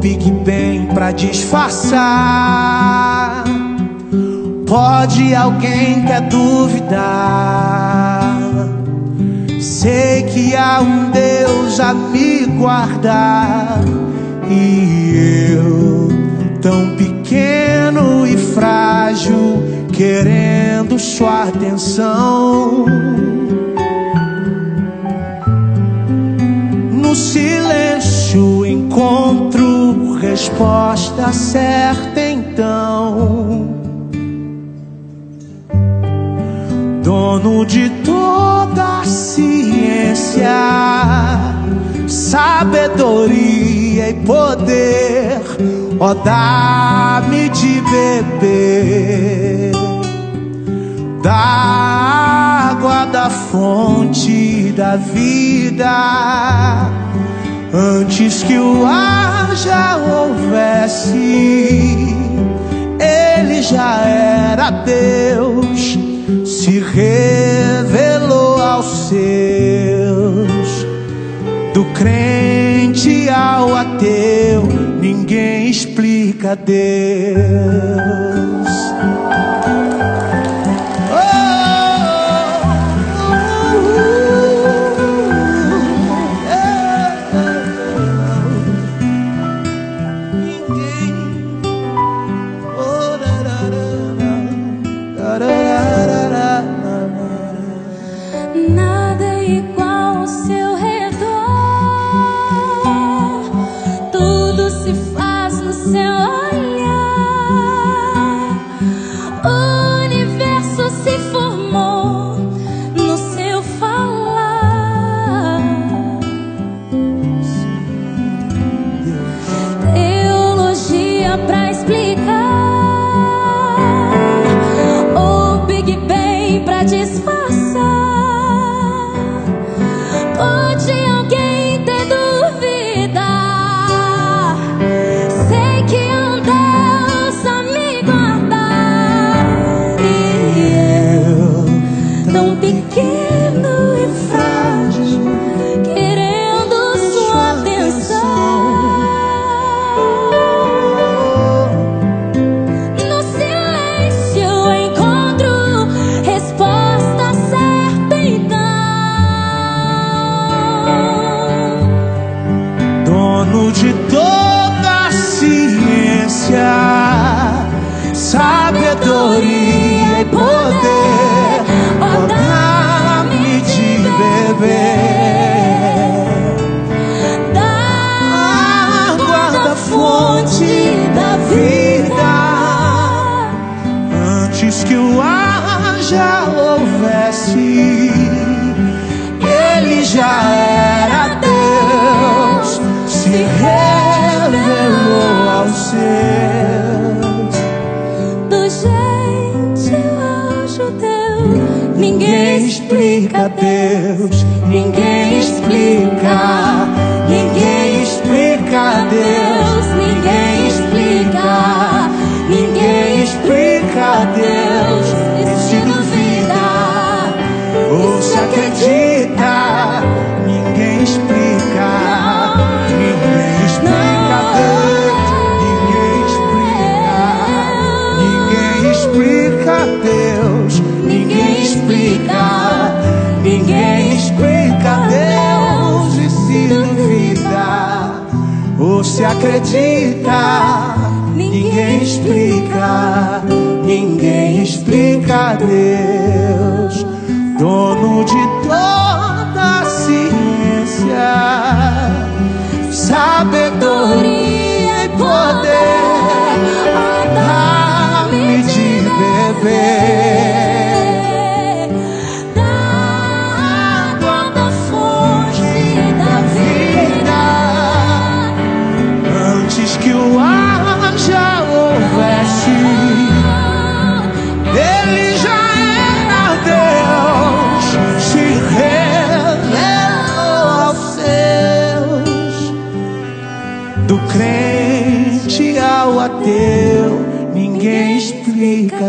[0.00, 2.00] Big Bang pra disfarçar.
[4.66, 7.10] Pode alguém quer duvidar?
[9.60, 13.82] Sei que há um Deus a me guardar.
[14.48, 16.08] E eu,
[16.62, 22.86] tão pequeno e frágil, querendo sua atenção.
[26.90, 33.68] No silêncio encontro resposta certa então.
[37.02, 40.48] Dono de toda a ciência,
[42.06, 45.40] sabedoria e poder,
[45.98, 49.72] ó dá-me de beber
[51.22, 56.99] da água da fonte da vida.
[57.72, 61.16] Antes que o ar já houvesse,
[62.98, 65.96] ele já era Deus,
[66.44, 70.84] se revelou aos seus.
[71.72, 74.64] Do crente ao ateu,
[75.00, 78.39] ninguém explica Deus.
[239.20, 240.94] se acredita,
[241.36, 243.42] ninguém explica,
[243.84, 247.04] ninguém explica Deus.
[247.58, 247.99] Dono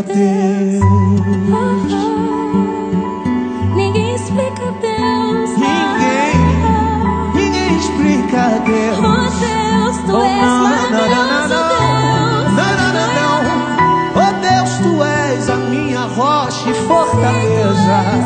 [0.04, 1.92] Deus.
[3.76, 5.50] Ninguém explica Deus.
[5.58, 6.34] Ninguém,
[7.36, 8.98] ninguém explica Deus.
[8.98, 11.92] Oh Deus, tu oh, és não, maravilhoso, Deus.
[14.16, 18.21] Oh Deus, tu és a minha rocha e fortaleza.